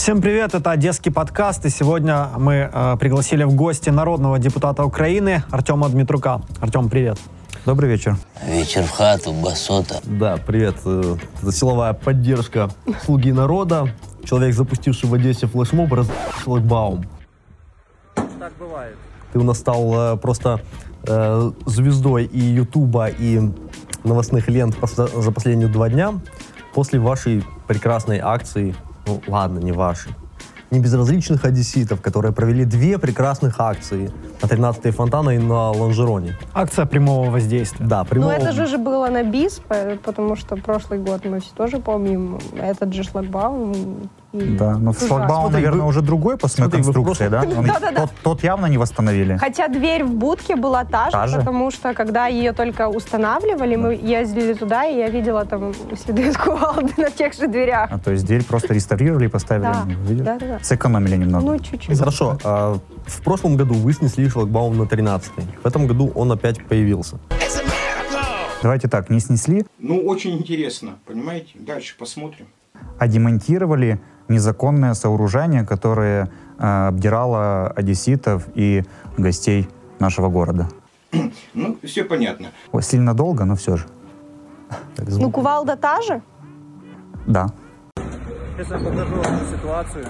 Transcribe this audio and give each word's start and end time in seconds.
Всем 0.00 0.22
привет, 0.22 0.54
это 0.54 0.70
Одесский 0.70 1.12
подкаст, 1.12 1.66
и 1.66 1.68
сегодня 1.68 2.28
мы 2.38 2.70
э, 2.72 2.96
пригласили 2.98 3.44
в 3.44 3.52
гости 3.54 3.90
народного 3.90 4.38
депутата 4.38 4.82
Украины 4.82 5.44
Артема 5.50 5.90
Дмитрука. 5.90 6.40
Артем, 6.58 6.88
привет. 6.88 7.18
Добрый 7.66 7.90
вечер. 7.90 8.16
Вечер 8.46 8.84
в 8.84 8.90
хату, 8.92 9.34
басота. 9.34 10.00
Да, 10.04 10.38
привет. 10.38 10.76
Э, 10.86 11.16
Это 11.42 11.52
силовая 11.52 11.92
поддержка 11.92 12.70
«Слуги 13.04 13.30
народа». 13.30 13.94
Человек, 14.24 14.54
запустивший 14.54 15.06
в 15.06 15.12
Одессе 15.12 15.46
флешмоб, 15.46 15.92
раз 15.92 16.06
шлагбаум. 16.42 17.04
Так 18.14 18.54
бывает. 18.58 18.96
Ты 19.34 19.38
у 19.38 19.42
нас 19.42 19.58
стал 19.58 20.14
э, 20.14 20.16
просто 20.16 20.62
э, 21.06 21.50
звездой 21.66 22.24
и 22.24 22.40
Ютуба, 22.40 23.08
и 23.08 23.38
новостных 24.04 24.48
лент 24.48 24.76
пос- 24.76 25.20
за 25.22 25.30
последние 25.30 25.68
два 25.68 25.90
дня 25.90 26.14
после 26.72 26.98
вашей 26.98 27.44
прекрасной 27.68 28.18
акции, 28.18 28.74
ну 29.10 29.20
ладно, 29.26 29.58
не 29.58 29.72
вашей, 29.72 30.12
не 30.70 30.78
безразличных 30.78 31.44
одесситов, 31.44 32.00
которые 32.00 32.32
провели 32.32 32.64
две 32.64 32.96
прекрасных 32.98 33.58
акции 33.58 34.12
на 34.40 34.46
13-й 34.46 34.90
фонтана 34.92 35.30
и 35.30 35.38
на 35.38 35.70
Лонжероне. 35.70 36.36
Акция 36.54 36.86
прямого 36.86 37.28
воздействия. 37.30 37.86
Да, 37.86 38.00
Ну, 38.00 38.04
прямого... 38.08 38.30
это 38.32 38.52
же 38.52 38.66
же 38.66 38.78
было 38.78 39.08
на 39.08 39.24
БИС, 39.24 39.60
по- 39.68 39.96
потому 40.04 40.36
что 40.36 40.56
прошлый 40.56 41.00
год 41.00 41.24
мы 41.24 41.40
все 41.40 41.50
тоже 41.56 41.78
помним 41.78 42.38
этот 42.56 42.94
же 42.94 43.02
шлагбаум. 43.02 43.74
Да, 44.32 44.76
но 44.78 44.90
ужасно. 44.90 45.08
шлагбаум, 45.08 45.40
Смотри, 45.48 45.56
наверное, 45.56 45.82
вы- 45.82 45.88
уже 45.88 46.02
другой 46.02 46.36
по 46.36 46.46
смотри, 46.48 46.82
вы 46.82 46.92
конструкции, 46.92 47.28
да? 47.28 47.42
Он-. 47.58 47.66
Тот, 47.96 48.10
тот 48.22 48.42
явно 48.44 48.66
не 48.66 48.78
восстановили. 48.78 49.36
Хотя 49.38 49.66
дверь 49.68 50.04
в 50.04 50.14
будке 50.14 50.54
была 50.56 50.84
та 50.84 51.06
же, 51.06 51.10
Та 51.12 51.26
же? 51.26 51.38
потому 51.38 51.70
что 51.72 51.94
когда 51.94 52.26
ее 52.28 52.52
только 52.52 52.88
устанавливали, 52.88 53.76
мы 53.76 53.94
ездили 53.94 54.52
туда, 54.54 54.84
и 54.86 54.96
я 54.98 55.08
видела 55.10 55.44
там 55.44 55.72
следы 55.96 56.28
от 56.28 56.36
кувалды 56.36 56.92
на 56.96 57.10
тех 57.10 57.34
же 57.34 57.48
дверях. 57.48 57.88
А, 57.92 57.98
то 57.98 58.12
есть 58.12 58.24
дверь 58.24 58.44
просто 58.44 58.72
реставрировали 58.74 59.24
и 59.24 59.28
поставили. 59.28 59.64
Да, 60.22 60.38
да, 60.38 60.46
да. 60.46 60.58
Сэкономили 60.62 61.16
немного. 61.16 61.44
Ну, 61.44 61.58
чуть-чуть. 61.58 61.98
Хорошо. 61.98 62.38
а 62.44 62.78
в 63.06 63.22
прошлом 63.22 63.56
году 63.56 63.74
вы 63.74 63.92
снесли 63.92 64.28
шлагбаум 64.28 64.78
на 64.78 64.82
13-й. 64.84 65.42
В 65.62 65.66
этом 65.66 65.86
году 65.88 66.12
он 66.14 66.30
опять 66.30 66.64
появился. 66.66 67.18
Давайте 68.62 68.88
так, 68.88 69.08
не 69.10 69.20
снесли, 69.20 69.64
Ну, 69.78 70.00
очень 70.06 70.36
интересно, 70.38 70.98
понимаете? 71.06 71.48
Дальше 71.54 71.96
посмотрим. 71.98 72.46
а 72.98 73.08
демонтировали 73.08 73.98
незаконное 74.30 74.94
сооружение, 74.94 75.64
которое 75.66 76.30
э, 76.58 76.86
обдирало 76.88 77.68
одесситов 77.68 78.44
и 78.54 78.84
гостей 79.18 79.68
нашего 79.98 80.28
города. 80.28 80.68
Ну, 81.54 81.76
все 81.82 82.04
понятно. 82.04 82.46
Ой, 82.72 82.82
сильно 82.82 83.14
долго, 83.14 83.44
но 83.44 83.54
все 83.54 83.76
же. 83.76 83.86
Так, 84.94 85.08
Ну, 85.08 85.30
кувалда 85.30 85.76
та 85.76 86.00
же? 86.02 86.22
Да. 87.26 87.48
Сейчас 88.56 88.70
я 88.70 88.78
покажу 88.78 89.22
ситуацию. 89.50 90.06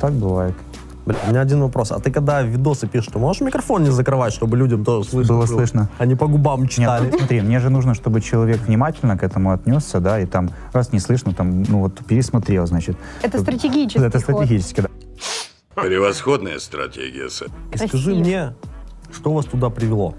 Так 0.00 0.12
бывает. 0.12 0.54
Бля, 1.06 1.16
у 1.26 1.30
меня 1.30 1.40
один 1.40 1.60
вопрос. 1.60 1.92
А 1.92 1.98
ты 1.98 2.10
когда 2.10 2.42
видосы 2.42 2.86
пишешь, 2.86 3.10
ты 3.12 3.18
можешь 3.18 3.40
микрофон 3.40 3.82
не 3.84 3.90
закрывать, 3.90 4.32
чтобы 4.32 4.56
людям 4.56 4.84
тоже 4.84 5.08
слышно 5.08 5.34
Было 5.34 5.46
слышно. 5.46 5.88
А 5.98 6.06
не 6.06 6.14
по 6.14 6.26
губам 6.26 6.62
Нет, 6.62 6.70
читали? 6.70 7.10
ну, 7.10 7.18
смотри, 7.18 7.40
мне 7.40 7.58
же 7.58 7.70
нужно, 7.70 7.94
чтобы 7.94 8.20
человек 8.20 8.60
внимательно 8.60 9.16
к 9.16 9.22
этому 9.22 9.52
отнесся, 9.52 10.00
да, 10.00 10.20
и 10.20 10.26
там 10.26 10.50
раз 10.72 10.92
не 10.92 11.00
слышно, 11.00 11.32
там, 11.32 11.62
ну 11.62 11.80
вот 11.80 12.04
пересмотрел, 12.04 12.66
значит. 12.66 12.96
Это 13.22 13.40
стратегический 13.40 14.04
Это 14.04 14.18
ход. 14.20 14.36
стратегически, 14.36 14.82
да. 14.82 14.88
Превосходная 15.82 16.58
стратегия, 16.58 17.30
сэр. 17.30 17.48
И 17.72 17.78
скажи 17.78 18.14
мне, 18.14 18.54
что 19.12 19.32
вас 19.32 19.46
туда 19.46 19.70
привело? 19.70 20.14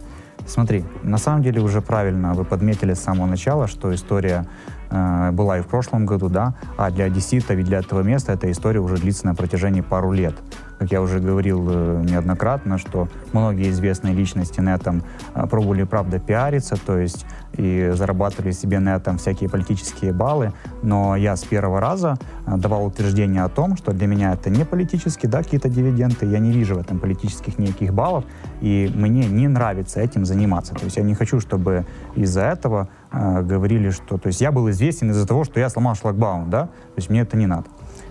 Смотри, 0.48 0.84
на 1.04 1.18
самом 1.18 1.44
деле 1.44 1.62
уже 1.62 1.82
правильно 1.82 2.34
вы 2.34 2.44
подметили 2.46 2.94
с 2.94 3.00
самого 3.00 3.28
начала, 3.28 3.68
что 3.68 3.94
история 3.94 4.48
э, 4.90 5.32
была 5.32 5.60
и 5.60 5.62
в 5.62 5.68
прошлом 5.68 6.06
году, 6.06 6.30
да, 6.30 6.56
а 6.78 6.90
для 6.90 7.06
одесситов 7.06 7.58
и 7.58 7.64
для 7.64 7.80
этого 7.80 8.02
места 8.02 8.34
эта 8.34 8.50
история 8.52 8.80
уже 8.80 8.96
длится 8.98 9.28
на 9.28 9.36
протяжении 9.36 9.82
пару 9.82 10.12
лет. 10.12 10.34
Как 10.82 10.92
я 10.92 11.00
уже 11.00 11.20
говорил 11.20 11.64
э, 11.70 12.04
неоднократно, 12.10 12.80
что 12.80 13.08
многие 13.34 13.70
известные 13.70 14.16
личности 14.16 14.62
на 14.62 14.74
этом 14.74 15.04
э, 15.36 15.46
пробовали, 15.46 15.84
правда, 15.84 16.18
пиариться, 16.18 16.76
то 16.76 16.98
есть 16.98 17.24
и 17.54 17.92
зарабатывали 17.94 18.52
себе 18.52 18.80
на 18.80 18.96
этом 18.96 19.20
всякие 19.20 19.48
политические 19.48 20.12
баллы, 20.12 20.54
но 20.82 21.16
я 21.16 21.36
с 21.36 21.44
первого 21.44 21.80
раза 21.80 22.18
э, 22.48 22.58
давал 22.58 22.88
утверждение 22.88 23.44
о 23.44 23.50
том, 23.50 23.78
что 23.78 23.94
для 23.94 24.08
меня 24.08 24.34
это 24.34 24.50
не 24.50 24.66
политические, 24.66 25.30
да, 25.30 25.44
какие-то 25.44 25.70
дивиденды, 25.70 26.26
я 26.26 26.40
не 26.40 26.52
вижу 26.52 26.74
в 26.74 26.80
этом 26.80 26.98
политических 26.98 27.60
никаких 27.60 27.94
баллов, 27.94 28.24
и 28.60 28.92
мне 28.96 29.28
не 29.28 29.48
нравится 29.48 30.00
этим 30.00 30.26
заниматься. 30.26 30.74
То 30.74 30.86
есть 30.86 30.98
я 30.98 31.04
не 31.04 31.14
хочу, 31.14 31.40
чтобы 31.40 31.86
из-за 32.16 32.42
этого 32.42 32.90
э, 33.12 33.44
говорили, 33.44 33.92
что... 33.92 34.18
То 34.18 34.30
есть 34.30 34.42
я 34.42 34.52
был 34.52 34.68
известен 34.72 35.12
из-за 35.12 35.28
того, 35.28 35.44
что 35.44 35.60
я 35.60 35.70
сломал 35.70 35.94
шлагбаум, 35.94 36.50
да? 36.50 36.64
То 36.64 36.98
есть 36.98 37.12
мне 37.12 37.20
это 37.22 37.38
не 37.38 37.46
надо. 37.46 37.68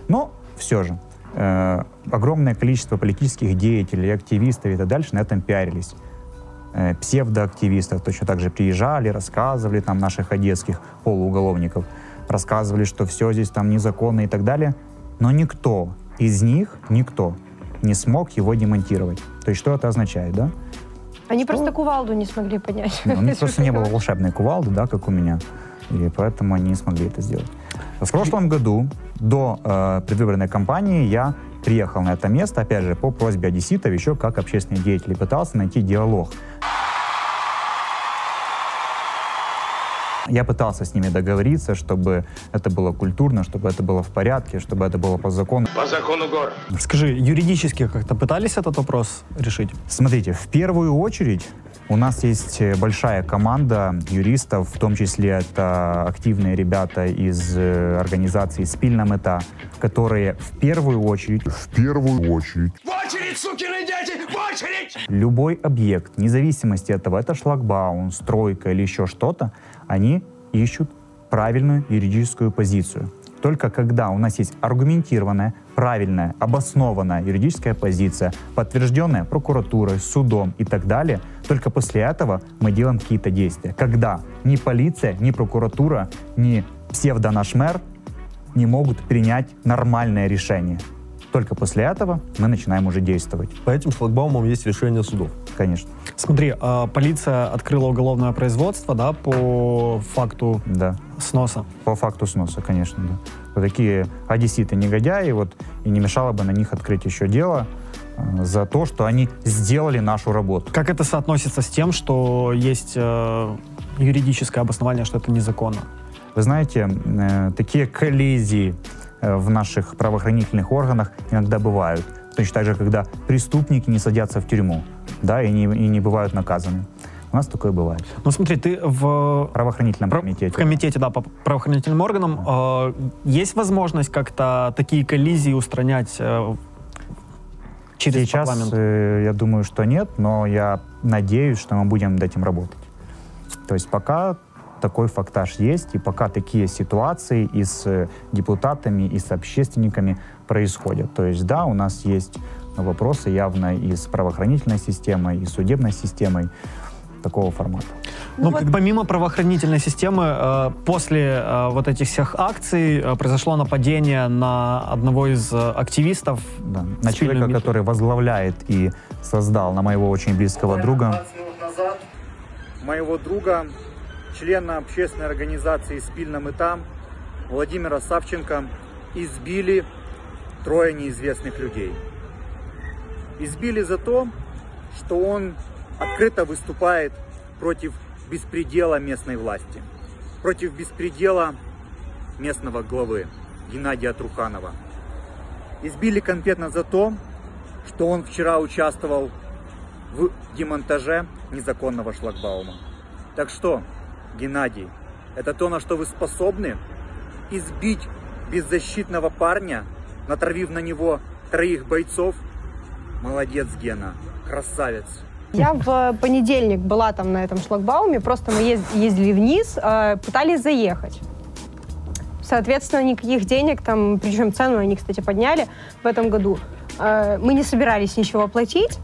Но 0.07 0.31
все 0.55 0.83
же 0.83 0.97
э, 1.33 1.83
огромное 2.11 2.55
количество 2.55 2.97
политических 2.97 3.55
деятелей, 3.55 4.13
активистов 4.13 4.65
и 4.65 4.77
так 4.77 4.87
дальше 4.87 5.15
на 5.15 5.19
этом 5.19 5.41
пиарились 5.41 5.93
э, 6.73 6.95
псевдоактивистов 6.95 8.01
точно 8.01 8.27
так 8.27 8.39
же 8.39 8.49
приезжали, 8.49 9.09
рассказывали 9.09 9.79
там 9.79 9.97
наших 9.97 10.31
одесских 10.31 10.81
полууголовников, 11.03 11.85
рассказывали, 12.27 12.83
что 12.83 13.05
все 13.05 13.31
здесь 13.33 13.49
там 13.49 13.69
незаконно 13.69 14.21
и 14.21 14.27
так 14.27 14.43
далее. 14.43 14.75
Но 15.19 15.31
никто 15.31 15.93
из 16.17 16.41
них, 16.41 16.77
никто 16.89 17.35
не 17.81 17.93
смог 17.93 18.31
его 18.31 18.53
демонтировать. 18.53 19.19
То 19.43 19.49
есть 19.49 19.59
что 19.59 19.73
это 19.73 19.87
означает, 19.87 20.33
да? 20.33 20.51
Они 21.31 21.45
просто 21.45 21.71
кувалду 21.71 22.13
не 22.13 22.25
смогли 22.25 22.59
понять. 22.59 23.01
Ну, 23.05 23.13
у 23.13 23.21
них 23.21 23.39
просто 23.39 23.61
не 23.61 23.71
было 23.71 23.85
волшебной 23.85 24.31
кувалды, 24.31 24.69
да, 24.69 24.85
как 24.85 25.07
у 25.07 25.11
меня. 25.11 25.39
И 25.89 26.09
поэтому 26.15 26.55
они 26.55 26.69
не 26.69 26.75
смогли 26.75 27.07
это 27.07 27.21
сделать. 27.21 27.47
В 28.01 28.11
прошлом 28.11 28.49
году, 28.49 28.87
до 29.15 29.59
э, 29.63 30.01
предвыборной 30.07 30.49
кампании, 30.49 31.05
я 31.05 31.33
приехал 31.63 32.01
на 32.01 32.13
это 32.13 32.27
место, 32.27 32.61
опять 32.61 32.83
же, 32.83 32.95
по 32.95 33.11
просьбе 33.11 33.47
одесситов, 33.47 33.93
еще 33.93 34.15
как 34.15 34.39
общественный 34.39 34.81
деятель, 34.81 35.13
и 35.13 35.15
пытался 35.15 35.57
найти 35.57 35.81
диалог. 35.81 36.29
Я 40.27 40.43
пытался 40.43 40.85
с 40.85 40.93
ними 40.93 41.09
договориться, 41.09 41.75
чтобы 41.75 42.25
это 42.51 42.69
было 42.69 42.91
культурно, 42.91 43.43
чтобы 43.43 43.69
это 43.69 43.83
было 43.83 44.03
в 44.03 44.07
порядке, 44.09 44.59
чтобы 44.59 44.85
это 44.85 44.97
было 44.97 45.17
по 45.17 45.29
закону. 45.29 45.67
По 45.75 45.85
закону 45.85 46.27
гор. 46.29 46.53
Скажи, 46.79 47.07
юридически 47.07 47.87
как-то 47.87 48.15
пытались 48.15 48.57
этот 48.57 48.77
вопрос 48.77 49.23
решить? 49.37 49.69
Смотрите, 49.87 50.33
в 50.33 50.47
первую 50.47 50.95
очередь 50.95 51.47
у 51.89 51.97
нас 51.97 52.23
есть 52.23 52.61
э, 52.61 52.75
большая 52.75 53.23
команда 53.23 53.95
юристов, 54.09 54.69
в 54.73 54.79
том 54.79 54.95
числе 54.95 55.29
это 55.29 56.03
активные 56.03 56.55
ребята 56.55 57.05
из 57.05 57.57
э, 57.57 57.97
организации 57.99 58.63
«Спильна 58.63 59.03
мета», 59.03 59.41
которые 59.79 60.35
в 60.35 60.57
первую 60.59 61.01
очередь, 61.03 61.43
В 61.45 61.67
первую 61.69 62.31
очередь. 62.31 62.71
любой 65.07 65.55
объект, 65.55 66.13
вне 66.17 66.29
зависимости 66.29 66.91
от 66.91 67.03
того, 67.03 67.19
это 67.19 67.33
шлагбаум, 67.35 68.11
стройка 68.11 68.71
или 68.71 68.81
еще 68.81 69.05
что-то, 69.07 69.51
они 69.91 70.23
ищут 70.53 70.89
правильную 71.29 71.83
юридическую 71.89 72.49
позицию. 72.49 73.11
Только 73.41 73.69
когда 73.69 74.09
у 74.09 74.17
нас 74.17 74.39
есть 74.39 74.53
аргументированная, 74.61 75.53
правильная, 75.75 76.33
обоснованная 76.39 77.21
юридическая 77.23 77.73
позиция, 77.73 78.31
подтвержденная 78.55 79.25
прокуратурой, 79.25 79.99
судом 79.99 80.53
и 80.57 80.63
так 80.63 80.85
далее, 80.87 81.19
только 81.47 81.69
после 81.69 82.01
этого 82.03 82.41
мы 82.61 82.71
делаем 82.71 82.99
какие-то 82.99 83.31
действия. 83.31 83.73
Когда 83.73 84.21
ни 84.45 84.55
полиция, 84.55 85.13
ни 85.19 85.31
прокуратура, 85.31 86.07
ни 86.37 86.63
псевдо-наш 86.89 87.53
мэр 87.55 87.81
не 88.55 88.65
могут 88.65 88.97
принять 88.99 89.49
нормальное 89.65 90.27
решение. 90.27 90.79
Только 91.33 91.55
после 91.55 91.83
этого 91.83 92.21
мы 92.37 92.47
начинаем 92.47 92.87
уже 92.87 93.01
действовать, 93.01 93.49
По 93.65 93.71
этим 93.71 93.91
шлагбаумам 93.91 94.45
есть 94.45 94.65
решение 94.65 95.03
судов. 95.03 95.31
конечно. 95.57 95.89
Смотри, 96.15 96.53
э, 96.59 96.87
полиция 96.93 97.47
открыла 97.47 97.87
уголовное 97.87 98.31
производство, 98.31 98.95
да, 98.95 99.13
по 99.13 100.01
факту 100.13 100.61
Да. 100.65 100.95
сноса. 101.19 101.65
По 101.83 101.95
факту 101.95 102.27
сноса, 102.27 102.61
конечно, 102.61 103.03
да. 103.03 103.17
Вот 103.55 103.61
такие 103.61 104.05
одесситы 104.27 104.75
негодяи, 104.75 105.31
вот, 105.31 105.53
и 105.83 105.89
не 105.89 105.99
мешало 105.99 106.31
бы 106.31 106.43
на 106.43 106.51
них 106.51 106.73
открыть 106.73 107.05
еще 107.05 107.27
дело 107.27 107.65
э, 108.17 108.43
за 108.43 108.65
то, 108.65 108.85
что 108.85 109.05
они 109.05 109.29
сделали 109.43 109.99
нашу 109.99 110.31
работу. 110.31 110.71
Как 110.71 110.89
это 110.89 111.03
соотносится 111.03 111.61
с 111.61 111.67
тем, 111.67 111.91
что 111.91 112.53
есть 112.53 112.93
э, 112.95 113.55
юридическое 113.97 114.61
обоснование, 114.63 115.05
что 115.05 115.17
это 115.17 115.31
незаконно? 115.31 115.81
Вы 116.35 116.43
знаете, 116.43 116.87
э, 117.05 117.51
такие 117.57 117.87
коллизии 117.87 118.75
э, 119.21 119.35
в 119.35 119.49
наших 119.49 119.97
правоохранительных 119.97 120.71
органах 120.71 121.11
иногда 121.31 121.59
бывают. 121.59 122.05
Точно 122.35 122.53
так 122.53 122.65
же, 122.65 122.75
когда 122.75 123.05
преступники 123.27 123.89
не 123.89 123.99
садятся 123.99 124.39
в 124.41 124.47
тюрьму, 124.47 124.83
да, 125.21 125.43
и 125.43 125.51
не, 125.51 125.63
и 125.63 125.87
не 125.87 125.99
бывают 125.99 126.33
наказаны. 126.33 126.85
У 127.31 127.35
нас 127.35 127.47
такое 127.47 127.71
бывает. 127.71 128.03
Ну 128.25 128.31
смотри, 128.31 128.57
ты 128.57 128.79
в 128.81 129.49
правоохранительном 129.53 130.09
Про- 130.09 130.19
комитете. 130.19 130.49
В 130.51 130.55
комитете, 130.55 130.99
да, 130.99 131.09
по 131.09 131.21
правоохранительным 131.21 132.01
органам. 132.01 132.39
Э, 132.45 132.93
есть 133.23 133.55
возможность 133.55 134.09
как-то 134.11 134.73
такие 134.75 135.05
коллизии 135.05 135.53
устранять 135.53 136.15
э, 136.19 136.55
через 137.97 138.17
Сейчас 138.27 138.47
парламент? 138.49 138.73
э, 138.73 139.21
я 139.25 139.33
думаю, 139.33 139.63
что 139.63 139.85
нет, 139.85 140.09
но 140.17 140.45
я 140.45 140.81
надеюсь, 141.03 141.57
что 141.57 141.75
мы 141.75 141.85
будем 141.85 142.15
над 142.15 142.23
этим 142.23 142.43
работать. 142.43 142.77
То 143.67 143.75
есть 143.75 143.87
пока 143.89 144.37
такой 144.81 145.07
фактаж 145.07 145.59
есть, 145.59 145.95
и 145.95 145.99
пока 145.99 146.27
такие 146.27 146.67
ситуации 146.67 147.49
и 147.53 147.63
с 147.63 147.85
э, 147.85 148.07
депутатами, 148.31 149.03
и 149.03 149.19
с 149.19 149.31
общественниками 149.31 150.17
происходят. 150.47 151.13
То 151.13 151.25
есть, 151.25 151.45
да, 151.45 151.65
у 151.65 151.73
нас 151.73 152.05
есть 152.05 152.37
вопросы 152.75 153.29
явно 153.29 153.75
и 153.75 153.95
с 153.95 154.07
правоохранительной 154.07 154.79
системой, 154.79 155.37
и 155.37 155.45
с 155.45 155.49
судебной 155.49 155.91
системой 155.91 156.49
такого 157.23 157.51
формата. 157.51 157.85
Ну, 158.37 158.51
как 158.51 158.71
помимо 158.71 159.05
правоохранительной 159.05 159.79
системы, 159.79 160.23
э, 160.25 160.71
после 160.85 161.43
э, 161.45 161.69
вот 161.69 161.87
этих 161.87 162.07
всех 162.07 162.35
акций 162.37 163.03
произошло 163.19 163.55
нападение 163.55 164.27
на 164.27 164.79
одного 164.93 165.27
из 165.27 165.53
активистов. 165.53 166.39
Да, 166.59 166.85
на 167.03 167.13
человека, 167.13 167.47
мету. 167.47 167.59
который 167.59 167.83
возглавляет 167.83 168.55
и 168.67 168.91
создал, 169.21 169.73
на 169.73 169.81
моего 169.81 170.09
очень 170.09 170.35
близкого 170.35 170.77
друга. 170.81 171.23
Моего 172.83 173.19
друга, 173.19 173.67
члена 174.41 174.77
общественной 174.77 175.27
организации 175.27 175.99
«Спильна 175.99 176.37
мета» 176.37 176.79
Владимира 177.47 178.01
Савченко 178.01 178.65
избили 179.13 179.85
трое 180.65 180.93
неизвестных 180.93 181.59
людей. 181.59 181.93
Избили 183.37 183.81
за 183.81 183.99
то, 183.99 184.27
что 184.97 185.19
он 185.19 185.53
открыто 185.99 186.43
выступает 186.45 187.13
против 187.59 187.93
беспредела 188.31 188.97
местной 188.97 189.35
власти, 189.37 189.79
против 190.41 190.73
беспредела 190.73 191.53
местного 192.39 192.81
главы 192.81 193.27
Геннадия 193.71 194.11
Труханова. 194.11 194.71
Избили 195.83 196.19
конкретно 196.19 196.71
за 196.71 196.83
то, 196.83 197.13
что 197.87 198.07
он 198.07 198.23
вчера 198.23 198.57
участвовал 198.57 199.29
в 200.13 200.31
демонтаже 200.55 201.27
незаконного 201.51 202.11
шлагбаума. 202.11 202.73
Так 203.35 203.51
что, 203.51 203.83
Геннадий, 204.39 204.87
это 205.35 205.53
то, 205.53 205.69
на 205.69 205.79
что 205.79 205.95
вы 205.97 206.05
способны? 206.05 206.77
Избить 207.51 207.99
беззащитного 208.51 209.29
парня, 209.29 209.83
натравив 210.27 210.69
на 210.69 210.79
него 210.79 211.19
троих 211.51 211.85
бойцов? 211.85 212.35
Молодец, 213.21 213.67
Гена, 213.81 214.13
красавец. 214.47 215.05
Я 215.53 215.73
в 215.73 216.13
понедельник 216.21 216.79
была 216.79 217.11
там 217.11 217.33
на 217.33 217.43
этом 217.43 217.57
шлагбауме, 217.57 218.21
просто 218.21 218.51
мы 218.51 218.61
ез- 218.61 218.93
ездили 218.93 219.33
вниз, 219.33 219.77
э, 219.81 220.15
пытались 220.17 220.61
заехать. 220.63 221.19
Соответственно, 222.41 223.03
никаких 223.03 223.45
денег 223.45 223.81
там, 223.81 224.19
причем 224.19 224.53
цену 224.53 224.77
они, 224.77 224.95
кстати, 224.95 225.19
подняли 225.21 225.67
в 226.03 226.07
этом 226.07 226.29
году. 226.29 226.57
Э, 226.99 227.37
Мы 227.37 227.53
не 227.53 227.63
собирались 227.63 228.17
ничего 228.17 228.47
платить, 228.47 228.97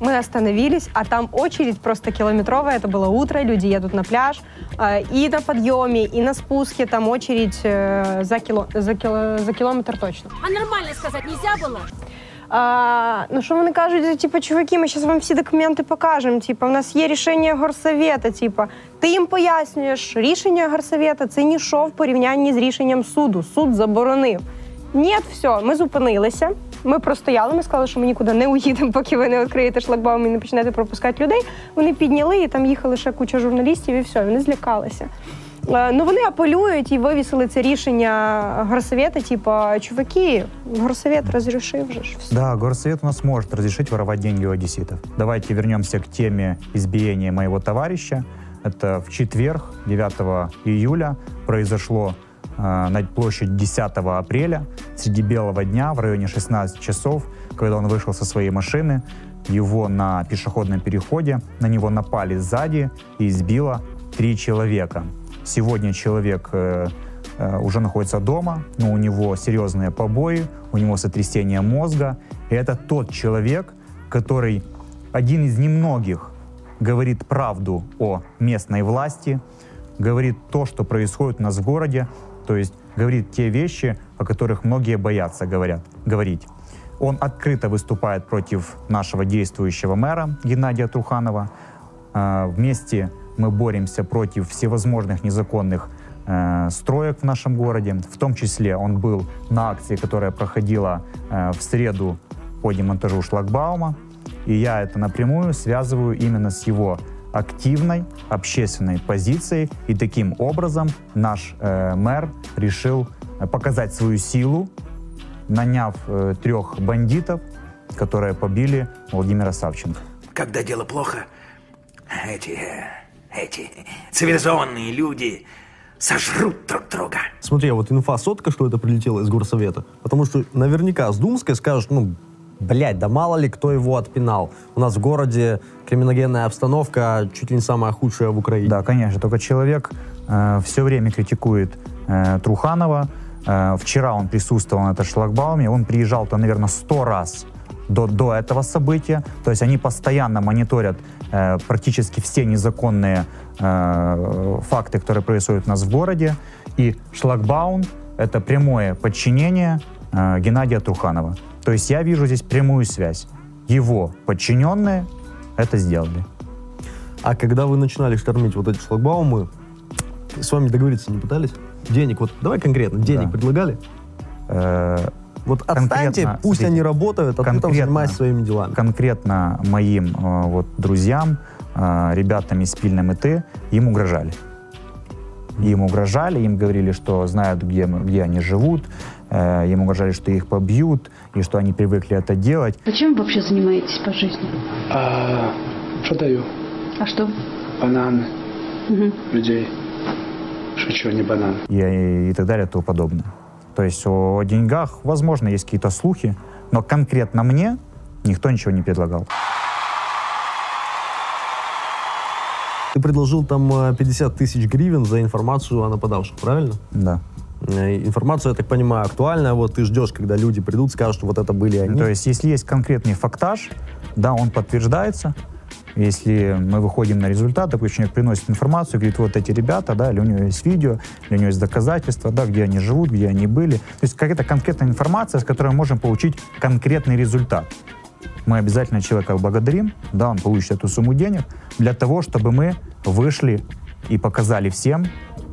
мы 0.00 0.18
остановились, 0.18 0.88
а 0.92 1.04
там 1.04 1.28
очередь 1.32 1.80
просто 1.80 2.12
километровая, 2.12 2.76
это 2.76 2.88
было 2.88 3.08
утро, 3.08 3.42
люди 3.42 3.66
едут 3.66 3.94
на 3.94 4.04
пляж, 4.04 4.40
э, 4.78 5.02
и 5.10 5.28
на 5.28 5.40
подъеме, 5.40 6.04
и 6.04 6.20
на 6.20 6.34
спуске 6.34 6.86
там 6.86 7.08
очередь 7.08 7.60
э, 7.62 8.24
за, 8.24 8.38
кило, 8.40 8.66
за, 8.74 8.94
кило, 8.94 9.38
за 9.38 9.52
километр 9.52 9.98
точно. 9.98 10.30
А 10.42 10.50
нормально 10.50 10.94
сказать 10.94 11.24
нельзя 11.24 11.56
было? 11.60 11.80
А, 12.48 13.24
ну 13.30 13.42
що 13.42 13.54
вони 13.56 13.72
кажуть, 13.72 14.18
типу, 14.18 14.40
чуваки, 14.40 14.78
ми 14.78 14.88
зараз 14.88 15.04
вам 15.04 15.18
всі 15.18 15.34
документи 15.34 15.82
покажемо. 15.82 16.40
Типу, 16.40 16.66
в 16.66 16.70
нас 16.70 16.96
є 16.96 17.08
рішення 17.08 17.54
горсовета. 17.54 18.30
Типу, 18.30 18.62
ти 19.00 19.08
їм 19.08 19.26
пояснюєш, 19.26 20.16
рішення 20.16 20.68
горсовета 20.68 21.26
це 21.26 21.42
ніщо 21.42 21.84
в 21.84 21.90
порівнянні 21.90 22.52
з 22.52 22.56
рішенням 22.56 23.04
суду. 23.04 23.42
Суд 23.54 23.74
заборонив. 23.74 24.40
Ні, 24.94 25.16
все, 25.32 25.60
ми 25.60 25.76
зупинилися. 25.76 26.50
Ми 26.83 26.99
простояли, 26.99 27.53
ми 27.53 27.63
сказали, 27.63 27.87
що 27.87 27.99
ми 27.99 28.05
нікуди 28.05 28.33
не 28.33 28.47
уїдемо, 28.47 28.91
поки 28.91 29.17
ви 29.17 29.29
не 29.29 29.43
відкриєте 29.45 29.81
шлагбаум 29.81 30.25
і 30.25 30.29
не 30.29 30.39
почнете 30.39 30.71
пропускати 30.71 31.23
людей. 31.23 31.41
Вони 31.75 31.93
підняли, 31.93 32.37
і 32.37 32.47
там 32.47 32.65
їхали 32.65 32.97
ще 32.97 33.11
куча 33.11 33.39
журналістів, 33.39 33.95
і 33.95 34.01
все, 34.01 34.25
вони 34.25 34.41
злякалися. 34.41 35.05
Е, 35.71 35.91
Ну, 35.91 36.05
вони 36.05 36.21
апелюють 36.27 36.91
і 36.91 36.97
вивісили 36.97 37.47
це 37.47 37.61
рішення 37.61 38.43
горсовета, 38.69 39.21
типу, 39.21 39.51
чуваки, 39.81 40.43
горсовет 40.79 41.31
розрішив 41.31 41.91
же 41.91 41.99
все. 42.19 42.35
Да, 42.35 42.55
горсовет 42.55 42.99
у 43.03 43.05
нас 43.05 43.23
может 43.23 43.53
разрешить 43.53 43.91
воровать 43.91 44.19
деньги 44.19 44.45
у 44.45 44.51
одесситов. 44.51 44.97
Давайте 45.17 45.53
вернемся 45.53 45.99
к 45.99 46.07
теме 46.07 46.57
избиения 46.75 47.31
моего 47.31 47.59
товарища. 47.59 48.23
Это 48.63 48.99
в 48.99 49.09
четверг, 49.09 49.61
9 49.87 50.13
июля, 50.65 51.15
произошло 51.45 52.13
на 52.59 53.07
площадь 53.15 53.55
10 53.55 53.79
апреля, 53.79 54.65
среди 54.97 55.21
белого 55.21 55.63
дня, 55.63 55.93
в 55.93 55.99
районе 55.99 56.27
16 56.27 56.79
часов, 56.79 57.25
когда 57.55 57.77
он 57.77 57.87
вышел 57.87 58.13
со 58.13 58.25
своей 58.25 58.49
машины, 58.49 59.01
его 59.47 59.87
на 59.87 60.23
пешеходном 60.25 60.79
переходе, 60.79 61.39
на 61.59 61.67
него 61.67 61.89
напали 61.89 62.35
сзади 62.37 62.91
и 63.17 63.27
избило 63.27 63.81
три 64.17 64.37
человека. 64.37 65.03
Сегодня 65.43 65.93
человек 65.93 66.49
э, 66.51 66.87
э, 67.37 67.57
уже 67.57 67.79
находится 67.79 68.19
дома, 68.19 68.63
но 68.77 68.91
у 68.91 68.97
него 68.97 69.35
серьезные 69.35 69.91
побои, 69.91 70.45
у 70.71 70.77
него 70.77 70.97
сотрясение 70.97 71.61
мозга. 71.61 72.17
И 72.49 72.55
это 72.55 72.75
тот 72.75 73.11
человек, 73.11 73.73
который 74.09 74.63
один 75.11 75.45
из 75.45 75.57
немногих 75.57 76.31
говорит 76.79 77.25
правду 77.25 77.83
о 77.97 78.21
местной 78.39 78.83
власти, 78.83 79.39
говорит 79.97 80.37
то, 80.51 80.65
что 80.65 80.83
происходит 80.83 81.39
у 81.39 81.43
нас 81.43 81.57
в 81.57 81.63
городе, 81.63 82.07
то 82.49 82.55
есть 82.55 82.73
говорит 82.97 83.29
те 83.29 83.49
вещи, 83.49 83.95
о 84.17 84.25
которых 84.25 84.63
многие 84.63 84.97
боятся 84.97 85.45
говорят, 85.45 85.81
говорить. 86.07 86.47
Он 86.99 87.15
открыто 87.21 87.69
выступает 87.69 88.25
против 88.25 88.75
нашего 88.89 89.23
действующего 89.23 89.93
мэра 89.93 90.35
Геннадия 90.43 90.87
Труханова. 90.87 91.51
Э, 92.15 92.47
Вместе 92.47 93.11
мы 93.37 93.51
боремся 93.51 94.03
против 94.03 94.49
всевозможных 94.49 95.23
незаконных 95.23 95.89
э, 96.25 96.69
строек 96.71 97.19
в 97.19 97.23
нашем 97.23 97.55
городе. 97.55 97.93
В 98.11 98.17
том 98.17 98.33
числе 98.33 98.75
он 98.75 98.97
был 98.97 99.27
на 99.51 99.69
акции, 99.69 99.95
которая 99.95 100.31
проходила 100.31 101.03
э, 101.29 101.51
в 101.51 101.61
среду 101.61 102.17
по 102.63 102.71
демонтажу 102.71 103.21
шлагбаума. 103.21 103.95
И 104.47 104.53
я 104.55 104.81
это 104.81 104.97
напрямую 104.97 105.53
связываю 105.53 106.17
именно 106.17 106.49
с 106.49 106.65
его 106.65 106.97
активной 107.31 108.05
общественной 108.29 108.99
позицией. 108.99 109.69
И 109.87 109.95
таким 109.95 110.35
образом 110.39 110.89
наш 111.15 111.55
э, 111.59 111.95
мэр 111.95 112.29
решил 112.55 113.07
э, 113.39 113.47
показать 113.47 113.93
свою 113.93 114.17
силу, 114.17 114.69
наняв 115.47 115.95
э, 116.07 116.35
трех 116.41 116.79
бандитов, 116.79 117.41
которые 117.95 118.33
побили 118.33 118.87
Владимира 119.11 119.51
Савченко. 119.51 119.99
Когда 120.33 120.63
дело 120.63 120.85
плохо, 120.85 121.25
эти, 122.27 122.57
эти 123.35 123.69
цивилизованные 124.11 124.91
люди 124.91 125.45
сожрут 125.97 126.65
друг 126.67 126.87
друга. 126.89 127.17
Смотри, 127.41 127.69
а 127.69 127.73
вот 127.73 127.91
инфа 127.91 128.17
сотка, 128.17 128.51
что 128.51 128.67
это 128.67 128.77
прилетело 128.77 129.19
из 129.19 129.29
горсовета. 129.29 129.85
Потому 130.01 130.25
что 130.25 130.45
наверняка 130.53 131.11
с 131.11 131.17
Думской 131.17 131.55
скажут, 131.55 131.91
ну, 131.91 132.15
блядь, 132.59 132.99
да 132.99 133.09
мало 133.09 133.37
ли 133.37 133.49
кто 133.49 133.71
его 133.71 133.97
отпинал. 133.97 134.51
У 134.75 134.79
нас 134.79 134.95
в 134.95 134.99
городе 134.99 135.59
криминогенная 135.87 136.45
обстановка 136.45 137.29
чуть 137.33 137.49
ли 137.49 137.55
не 137.55 137.61
самая 137.61 137.91
худшая 137.91 138.29
в 138.29 138.37
Украине. 138.37 138.69
Да, 138.69 138.83
конечно. 138.83 139.19
Только 139.19 139.39
человек 139.39 139.91
все 140.63 140.83
время 140.83 141.09
критикует 141.09 141.71
э, 142.07 142.39
Труханова. 142.43 143.07
Э, 143.47 143.77
вчера 143.79 144.13
он 144.13 144.27
присутствовал 144.27 144.83
на 144.83 144.91
этом 144.91 145.05
шлагбауме. 145.05 145.69
Он 145.69 145.85
приезжал 145.85 146.27
то, 146.27 146.37
наверное, 146.37 146.67
сто 146.67 147.03
раз 147.03 147.45
до, 147.87 148.07
до 148.07 148.33
этого 148.33 148.61
события. 148.61 149.23
То 149.43 149.51
есть 149.51 149.61
они 149.61 149.77
постоянно 149.77 150.41
мониторят 150.41 150.97
э, 151.31 151.57
практически 151.67 152.19
все 152.19 152.45
незаконные 152.45 153.25
э, 153.59 154.59
факты, 154.69 154.99
которые 154.99 155.23
происходят 155.23 155.65
у 155.65 155.69
нас 155.69 155.83
в 155.83 155.89
городе. 155.89 156.35
И 156.77 156.95
шлагбаум— 157.11 157.83
это 158.17 158.39
прямое 158.39 158.93
подчинение 158.93 159.79
э, 160.11 160.39
Геннадия 160.39 160.79
Труханова. 160.79 161.35
То 161.69 161.73
есть 161.73 161.87
я 161.91 162.01
вижу 162.01 162.25
здесь 162.25 162.41
прямую 162.41 162.83
связь. 162.83 163.27
Его 163.67 164.15
подчиненные 164.25 165.05
это 165.55 165.77
сделали. 165.77 166.25
А 167.21 167.35
когда 167.35 167.67
вы 167.67 167.77
начинали 167.77 168.15
штормить 168.15 168.55
вот 168.55 168.67
эти 168.67 168.79
шлагбаумы, 168.79 169.49
с 170.41 170.51
вами 170.51 170.67
договориться 170.69 171.11
не 171.11 171.19
пытались? 171.19 171.51
Денег, 171.87 172.21
вот 172.21 172.31
давай 172.41 172.59
конкретно, 172.59 172.97
денег 172.97 173.25
Да. 173.25 173.29
предлагали? 173.33 173.77
Э, 174.47 175.09
Вот 175.45 175.61
отстаньте, 175.67 175.95
Конкретно, 176.23 176.39
пусть 176.41 176.59
смотрите, 176.61 176.65
они 176.65 176.81
работают, 176.81 177.39
а 177.39 177.43
ты 177.43 177.59
там 177.59 177.71
занимайся 177.71 178.15
своими 178.15 178.41
делами. 178.41 178.73
конкретно 178.73 179.61
моим 179.67 180.07
э, 180.07 180.41
вот 180.47 180.65
друзьям, 180.79 181.37
э, 181.75 182.11
ребятам 182.15 182.61
из 182.61 182.73
Пильной 182.73 183.03
Мыты, 183.03 183.43
им 183.69 183.89
угрожали. 183.89 184.33
Им 185.59 185.81
угрожали, 185.83 186.39
им 186.39 186.57
говорили, 186.57 186.91
что 186.93 187.27
знают, 187.27 187.61
где, 187.61 187.85
мы- 187.85 187.99
где 187.99 188.23
они 188.23 188.39
живут, 188.39 188.85
э, 189.29 189.67
им 189.71 189.81
угрожали, 189.83 190.11
что 190.11 190.31
их 190.31 190.47
побьют, 190.47 191.09
и 191.35 191.41
что 191.41 191.57
они 191.57 191.73
привыкли 191.73 192.17
это 192.17 192.35
делать. 192.35 192.77
А 192.85 192.91
чем 192.91 193.13
вы 193.13 193.23
вообще 193.23 193.41
занимаетесь 193.41 193.97
по 193.99 194.11
жизни? 194.13 194.49
А, 194.91 195.51
продаю 196.07 196.43
А 196.99 197.05
что? 197.05 197.27
бананы 197.81 198.25
Мгм. 198.89 199.13
людей. 199.31 199.67
Шучу, 200.77 201.09
не 201.11 201.21
банан. 201.23 201.55
и, 201.69 202.29
и 202.29 202.33
так 202.33 202.45
далее 202.45 202.65
и 202.65 202.69
тому 202.69 202.83
подобное. 202.83 203.25
То 203.75 203.83
есть 203.83 204.01
о 204.05 204.41
деньгах, 204.43 204.99
возможно, 205.03 205.47
есть 205.49 205.65
какие-то 205.65 205.89
слухи, 205.89 206.35
но 206.71 206.81
конкретно 206.81 207.43
мне 207.43 207.77
никто 208.25 208.49
ничего 208.49 208.71
не 208.71 208.81
предлагал. 208.81 209.27
Ты 212.93 213.01
предложил 213.01 213.43
там 213.45 213.71
э, 213.71 213.95
50 213.95 214.35
тысяч 214.35 214.65
гривен 214.65 215.05
за 215.05 215.21
информацию 215.21 215.83
о 215.83 215.89
нападавших, 215.89 216.37
правильно? 216.37 216.73
Да. 216.91 217.19
Э, 217.69 217.95
Информацию, 217.97 218.51
я 218.51 218.55
так 218.55 218.67
понимаю, 218.67 219.05
актуальная. 219.05 219.53
Вот 219.53 219.75
ты 219.75 219.85
ждешь, 219.85 220.11
когда 220.11 220.35
люди 220.35 220.61
придут, 220.61 220.91
скажут, 220.91 221.15
что 221.15 221.27
вот 221.27 221.37
это 221.37 221.53
были 221.53 221.77
они. 221.77 221.97
То 221.97 222.07
есть, 222.07 222.25
если 222.25 222.49
есть 222.49 222.65
конкретный 222.65 223.13
фактаж, 223.13 223.69
да, 224.15 224.33
он 224.33 224.49
подтверждается. 224.49 225.35
Если 225.95 226.55
мы 226.59 226.79
выходим 226.79 227.19
на 227.19 227.27
результат, 227.27 227.69
допустим, 227.69 227.97
человек 227.97 228.13
приносит 228.13 228.49
информацию, 228.49 228.99
говорит, 228.99 229.19
вот 229.19 229.35
эти 229.35 229.51
ребята, 229.51 229.95
да, 229.95 230.11
или 230.11 230.19
у 230.19 230.23
него 230.23 230.45
есть 230.45 230.65
видео, 230.65 230.99
или 231.29 231.37
у 231.37 231.39
него 231.39 231.47
есть 231.47 231.59
доказательства, 231.59 232.31
да, 232.31 232.45
где 232.45 232.63
они 232.63 232.79
живут, 232.79 233.09
где 233.09 233.27
они 233.27 233.47
были. 233.47 233.77
То 233.77 234.03
есть 234.03 234.15
какая-то 234.15 234.43
конкретная 234.43 234.87
информация, 234.87 235.39
с 235.39 235.43
которой 235.43 235.69
мы 235.69 235.73
можем 235.75 235.97
получить 235.97 236.37
конкретный 236.59 237.17
результат. 237.17 237.65
Мы 238.45 238.57
обязательно 238.57 239.01
человека 239.01 239.37
благодарим, 239.37 239.93
да, 240.13 240.29
он 240.29 240.37
получит 240.37 240.71
эту 240.71 240.87
сумму 240.87 241.13
денег 241.13 241.41
для 241.77 241.93
того, 241.93 242.21
чтобы 242.21 242.51
мы 242.51 242.75
вышли 243.03 243.61
и 244.07 244.17
показали 244.17 244.69
всем, 244.69 245.05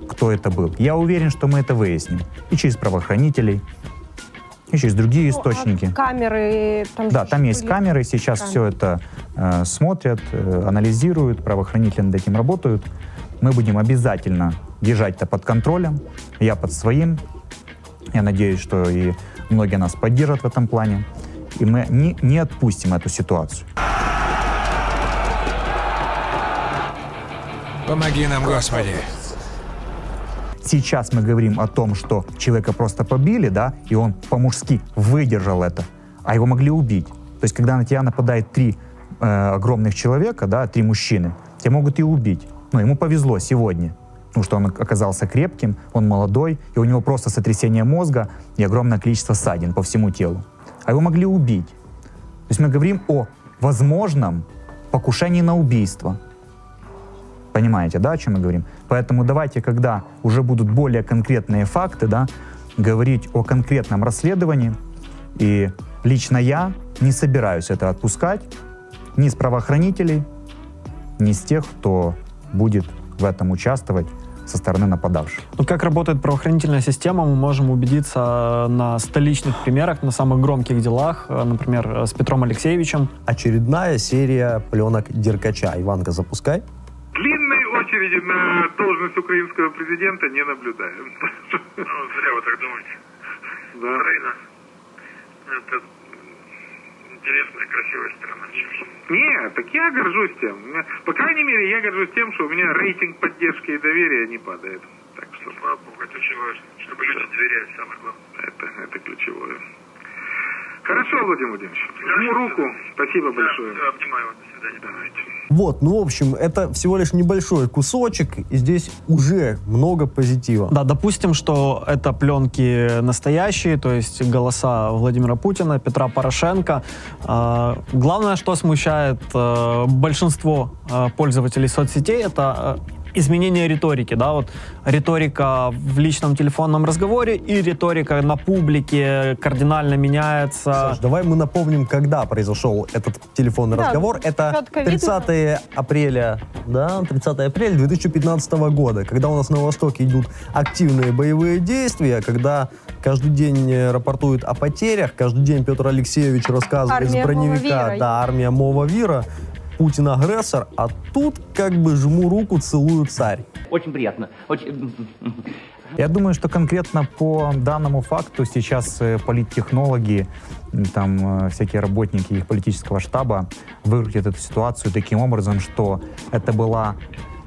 кто 0.08 0.30
это 0.32 0.50
был. 0.50 0.74
Я 0.78 0.96
уверен, 0.96 1.30
что 1.30 1.46
мы 1.48 1.60
это 1.60 1.74
выясним. 1.74 2.20
И 2.50 2.56
через 2.56 2.76
правоохранителей, 2.76 3.60
и 4.72 4.76
через 4.78 4.94
другие 4.94 5.30
источники. 5.30 5.86
Ну, 5.86 5.90
а 5.92 5.94
камеры 5.94 6.84
там 6.96 7.08
Да, 7.08 7.24
там 7.24 7.44
есть 7.44 7.60
были. 7.62 7.70
камеры, 7.70 8.04
сейчас 8.04 8.40
Камеры. 8.40 8.50
все 8.50 8.64
это 8.66 9.00
э, 9.36 9.64
смотрят, 9.64 10.20
э, 10.32 10.64
анализируют, 10.66 11.44
правоохранители 11.44 12.02
над 12.02 12.14
этим 12.16 12.36
работают. 12.36 12.82
Мы 13.40 13.52
будем 13.52 13.78
обязательно 13.78 14.54
держать 14.80 15.16
это 15.16 15.26
под 15.26 15.44
контролем. 15.44 16.00
Я 16.40 16.56
под 16.56 16.72
своим. 16.72 17.18
Я 18.12 18.22
надеюсь, 18.22 18.60
что 18.60 18.88
и 18.88 19.12
многие 19.50 19.76
нас 19.76 19.92
поддержат 19.94 20.42
в 20.42 20.46
этом 20.46 20.66
плане. 20.68 21.04
И 21.58 21.64
мы 21.64 21.86
не, 21.88 22.16
не 22.22 22.38
отпустим 22.38 22.92
эту 22.94 23.08
ситуацию. 23.08 23.66
Помоги 27.86 28.26
нам, 28.26 28.44
Господи. 28.44 28.94
Сейчас 30.66 31.12
мы 31.12 31.22
говорим 31.22 31.60
о 31.60 31.68
том, 31.68 31.94
что 31.94 32.24
человека 32.38 32.72
просто 32.72 33.04
побили, 33.04 33.48
да, 33.48 33.74
и 33.88 33.94
он 33.94 34.14
по-мужски 34.14 34.80
выдержал 34.96 35.62
это, 35.62 35.84
а 36.24 36.34
его 36.34 36.44
могли 36.46 36.70
убить. 36.70 37.06
То 37.06 37.44
есть, 37.44 37.54
когда 37.54 37.76
на 37.76 37.84
тебя 37.84 38.02
нападает 38.02 38.50
три 38.50 38.76
э, 39.20 39.26
огромных 39.26 39.94
человека, 39.94 40.48
да, 40.48 40.66
три 40.66 40.82
мужчины, 40.82 41.34
тебя 41.58 41.70
могут 41.70 42.00
и 42.00 42.02
убить. 42.02 42.48
Но 42.72 42.80
ему 42.80 42.96
повезло 42.96 43.38
сегодня, 43.38 43.96
потому 44.28 44.42
что 44.42 44.56
он 44.56 44.66
оказался 44.66 45.28
крепким, 45.28 45.76
он 45.92 46.08
молодой, 46.08 46.58
и 46.74 46.78
у 46.80 46.84
него 46.84 47.00
просто 47.00 47.30
сотрясение 47.30 47.84
мозга 47.84 48.28
и 48.56 48.64
огромное 48.64 48.98
количество 48.98 49.34
ссадин 49.34 49.72
по 49.72 49.82
всему 49.82 50.10
телу. 50.10 50.44
А 50.84 50.90
его 50.90 51.00
могли 51.00 51.26
убить. 51.26 51.68
То 51.68 52.50
есть 52.50 52.60
мы 52.60 52.68
говорим 52.68 53.02
о 53.06 53.26
возможном 53.60 54.44
покушении 54.90 55.42
на 55.42 55.56
убийство. 55.56 56.18
Понимаете, 57.56 57.98
да, 57.98 58.12
о 58.12 58.18
чем 58.18 58.34
мы 58.34 58.40
говорим? 58.40 58.66
Поэтому 58.86 59.24
давайте, 59.24 59.62
когда 59.62 60.04
уже 60.22 60.42
будут 60.42 60.70
более 60.70 61.02
конкретные 61.02 61.64
факты, 61.64 62.06
да, 62.06 62.26
говорить 62.76 63.30
о 63.32 63.42
конкретном 63.42 64.04
расследовании. 64.04 64.74
И 65.38 65.70
лично 66.04 66.36
я 66.36 66.74
не 67.00 67.12
собираюсь 67.12 67.70
это 67.70 67.88
отпускать 67.88 68.42
ни 69.16 69.30
с 69.30 69.34
правоохранителей, 69.34 70.22
ни 71.18 71.32
с 71.32 71.40
тех, 71.40 71.64
кто 71.64 72.14
будет 72.52 72.84
в 73.18 73.24
этом 73.24 73.50
участвовать 73.52 74.06
со 74.44 74.58
стороны 74.58 74.86
нападавших. 74.86 75.42
Ну, 75.56 75.64
как 75.64 75.82
работает 75.82 76.20
правоохранительная 76.20 76.82
система, 76.82 77.24
мы 77.24 77.36
можем 77.36 77.70
убедиться 77.70 78.66
на 78.68 78.98
столичных 78.98 79.56
примерах, 79.64 80.02
на 80.02 80.10
самых 80.10 80.42
громких 80.42 80.82
делах, 80.82 81.24
э, 81.30 81.42
например, 81.42 82.02
э, 82.02 82.06
с 82.06 82.12
Петром 82.12 82.42
Алексеевичем. 82.42 83.08
Очередная 83.24 83.96
серия 83.96 84.60
пленок 84.70 85.06
Деркача. 85.08 85.72
Иванка, 85.74 86.12
запускай. 86.12 86.62
Длинной 87.18 87.64
очереди 87.64 88.24
на 88.24 88.68
должность 88.76 89.16
украинского 89.16 89.70
президента 89.70 90.28
не 90.28 90.44
наблюдаем. 90.44 91.12
зря 91.76 92.34
вы 92.34 92.42
так 92.42 92.58
думаете. 92.58 92.98
Да. 93.74 93.94
Украина 93.96 94.34
это 95.48 95.82
интересная, 97.10 97.66
красивая 97.66 98.10
страна. 98.16 98.46
Нет, 99.08 99.54
так 99.54 99.68
я 99.74 99.90
горжусь 99.90 100.32
тем. 100.40 100.84
По 101.04 101.12
крайней 101.12 101.44
мере, 101.44 101.70
я 101.70 101.80
горжусь 101.80 102.10
тем, 102.14 102.32
что 102.32 102.46
у 102.46 102.48
меня 102.48 102.72
рейтинг 102.74 103.18
поддержки 103.18 103.70
и 103.70 103.78
доверия 103.78 104.26
не 104.26 104.38
падает. 104.38 104.82
Так 105.16 105.28
что, 105.34 105.52
слава 105.60 105.76
богу, 105.76 106.02
это 106.02 106.16
очень 106.16 106.36
важно. 106.36 106.62
Чтобы 106.78 107.06
люди 107.06 107.26
доверяли, 107.30 107.68
самое 107.76 108.00
главное. 108.00 108.22
Это, 108.38 108.66
это 108.82 108.98
ключевое. 108.98 109.58
Хорошо, 110.82 111.24
Владимир 111.24 111.50
Владимирович. 111.50 111.88
Жму 112.00 112.32
руку. 112.32 112.76
Спасибо 112.94 113.32
большое. 113.32 113.88
обнимаю 113.88 114.26
вас. 114.26 114.36
Вот, 115.48 115.80
ну, 115.82 115.98
в 116.00 116.02
общем, 116.02 116.34
это 116.34 116.72
всего 116.72 116.96
лишь 116.96 117.12
небольшой 117.12 117.68
кусочек, 117.68 118.38
и 118.50 118.56
здесь 118.56 118.90
уже 119.06 119.58
много 119.66 120.06
позитива. 120.06 120.68
Да, 120.70 120.84
допустим, 120.84 121.34
что 121.34 121.84
это 121.86 122.12
пленки 122.12 123.00
настоящие, 123.00 123.76
то 123.76 123.92
есть 123.92 124.28
голоса 124.28 124.90
Владимира 124.90 125.36
Путина, 125.36 125.78
Петра 125.78 126.08
Порошенко. 126.08 126.82
А, 127.24 127.78
Главное, 127.92 128.36
что 128.36 128.54
смущает 128.56 129.20
э, 129.34 129.84
большинство 129.86 130.72
э, 130.90 131.08
пользователей 131.16 131.68
соцсетей, 131.68 132.22
это 132.24 132.78
э, 132.78 132.96
изменение 133.16 133.66
риторики, 133.66 134.14
да, 134.14 134.32
вот 134.32 134.48
риторика 134.84 135.70
в 135.72 135.98
личном 135.98 136.36
телефонном 136.36 136.84
разговоре 136.84 137.36
и 137.36 137.62
риторика 137.62 138.20
на 138.22 138.36
публике 138.36 139.36
кардинально 139.40 139.94
меняется. 139.94 140.72
Саш, 140.72 140.98
давай 140.98 141.22
мы 141.22 141.36
напомним, 141.36 141.86
когда 141.86 142.24
произошел 142.26 142.86
этот 142.92 143.20
телефонный 143.34 143.76
Да, 143.76 143.86
разговор. 143.86 144.20
Это 144.22 144.52
четко 144.58 144.80
видно. 144.80 144.98
30 144.98 145.60
апреля, 145.74 146.40
да, 146.66 147.02
30 147.02 147.26
апреля 147.26 147.76
2015 147.76 148.52
года, 148.52 149.04
когда 149.04 149.28
у 149.28 149.36
нас 149.36 149.48
на 149.48 149.58
Востоке 149.58 150.04
идут 150.04 150.26
активные 150.52 151.12
боевые 151.12 151.58
действия, 151.58 152.20
когда 152.20 152.68
каждый 153.02 153.30
день 153.30 153.70
э, 153.70 153.90
рапортуют 153.90 154.44
о 154.44 154.54
потерях, 154.54 155.14
каждый 155.14 155.42
день 155.44 155.64
Петр 155.64 155.86
Алексеевич 155.86 156.48
рассказывает 156.48 157.08
Армия 157.08 157.22
с 157.22 157.26
броневика, 157.26 157.96
да, 157.98 158.20
армия 158.22 158.50
Мова 158.50 158.84
Вира, 158.84 159.24
Путин 159.78 160.08
агрессор, 160.08 160.68
а 160.76 160.88
тут 161.12 161.40
как 161.54 161.72
бы 161.72 161.96
жму 161.96 162.28
руку, 162.28 162.58
целую 162.58 163.06
царь. 163.06 163.44
Очень 163.70 163.92
приятно. 163.92 164.28
Очень... 164.48 164.94
Я 165.96 166.08
думаю, 166.08 166.34
что 166.34 166.48
конкретно 166.48 167.04
по 167.04 167.52
данному 167.54 168.00
факту 168.00 168.44
сейчас 168.44 169.00
э, 169.00 169.18
политтехнологи, 169.24 170.26
там 170.92 171.46
э, 171.46 171.50
всякие 171.50 171.80
работники 171.80 172.34
их 172.34 172.46
политического 172.46 173.00
штаба 173.00 173.48
выкрутят 173.84 174.26
эту 174.26 174.38
ситуацию 174.38 174.92
таким 174.92 175.20
образом, 175.20 175.60
что 175.60 176.00
это 176.32 176.52
была 176.52 176.96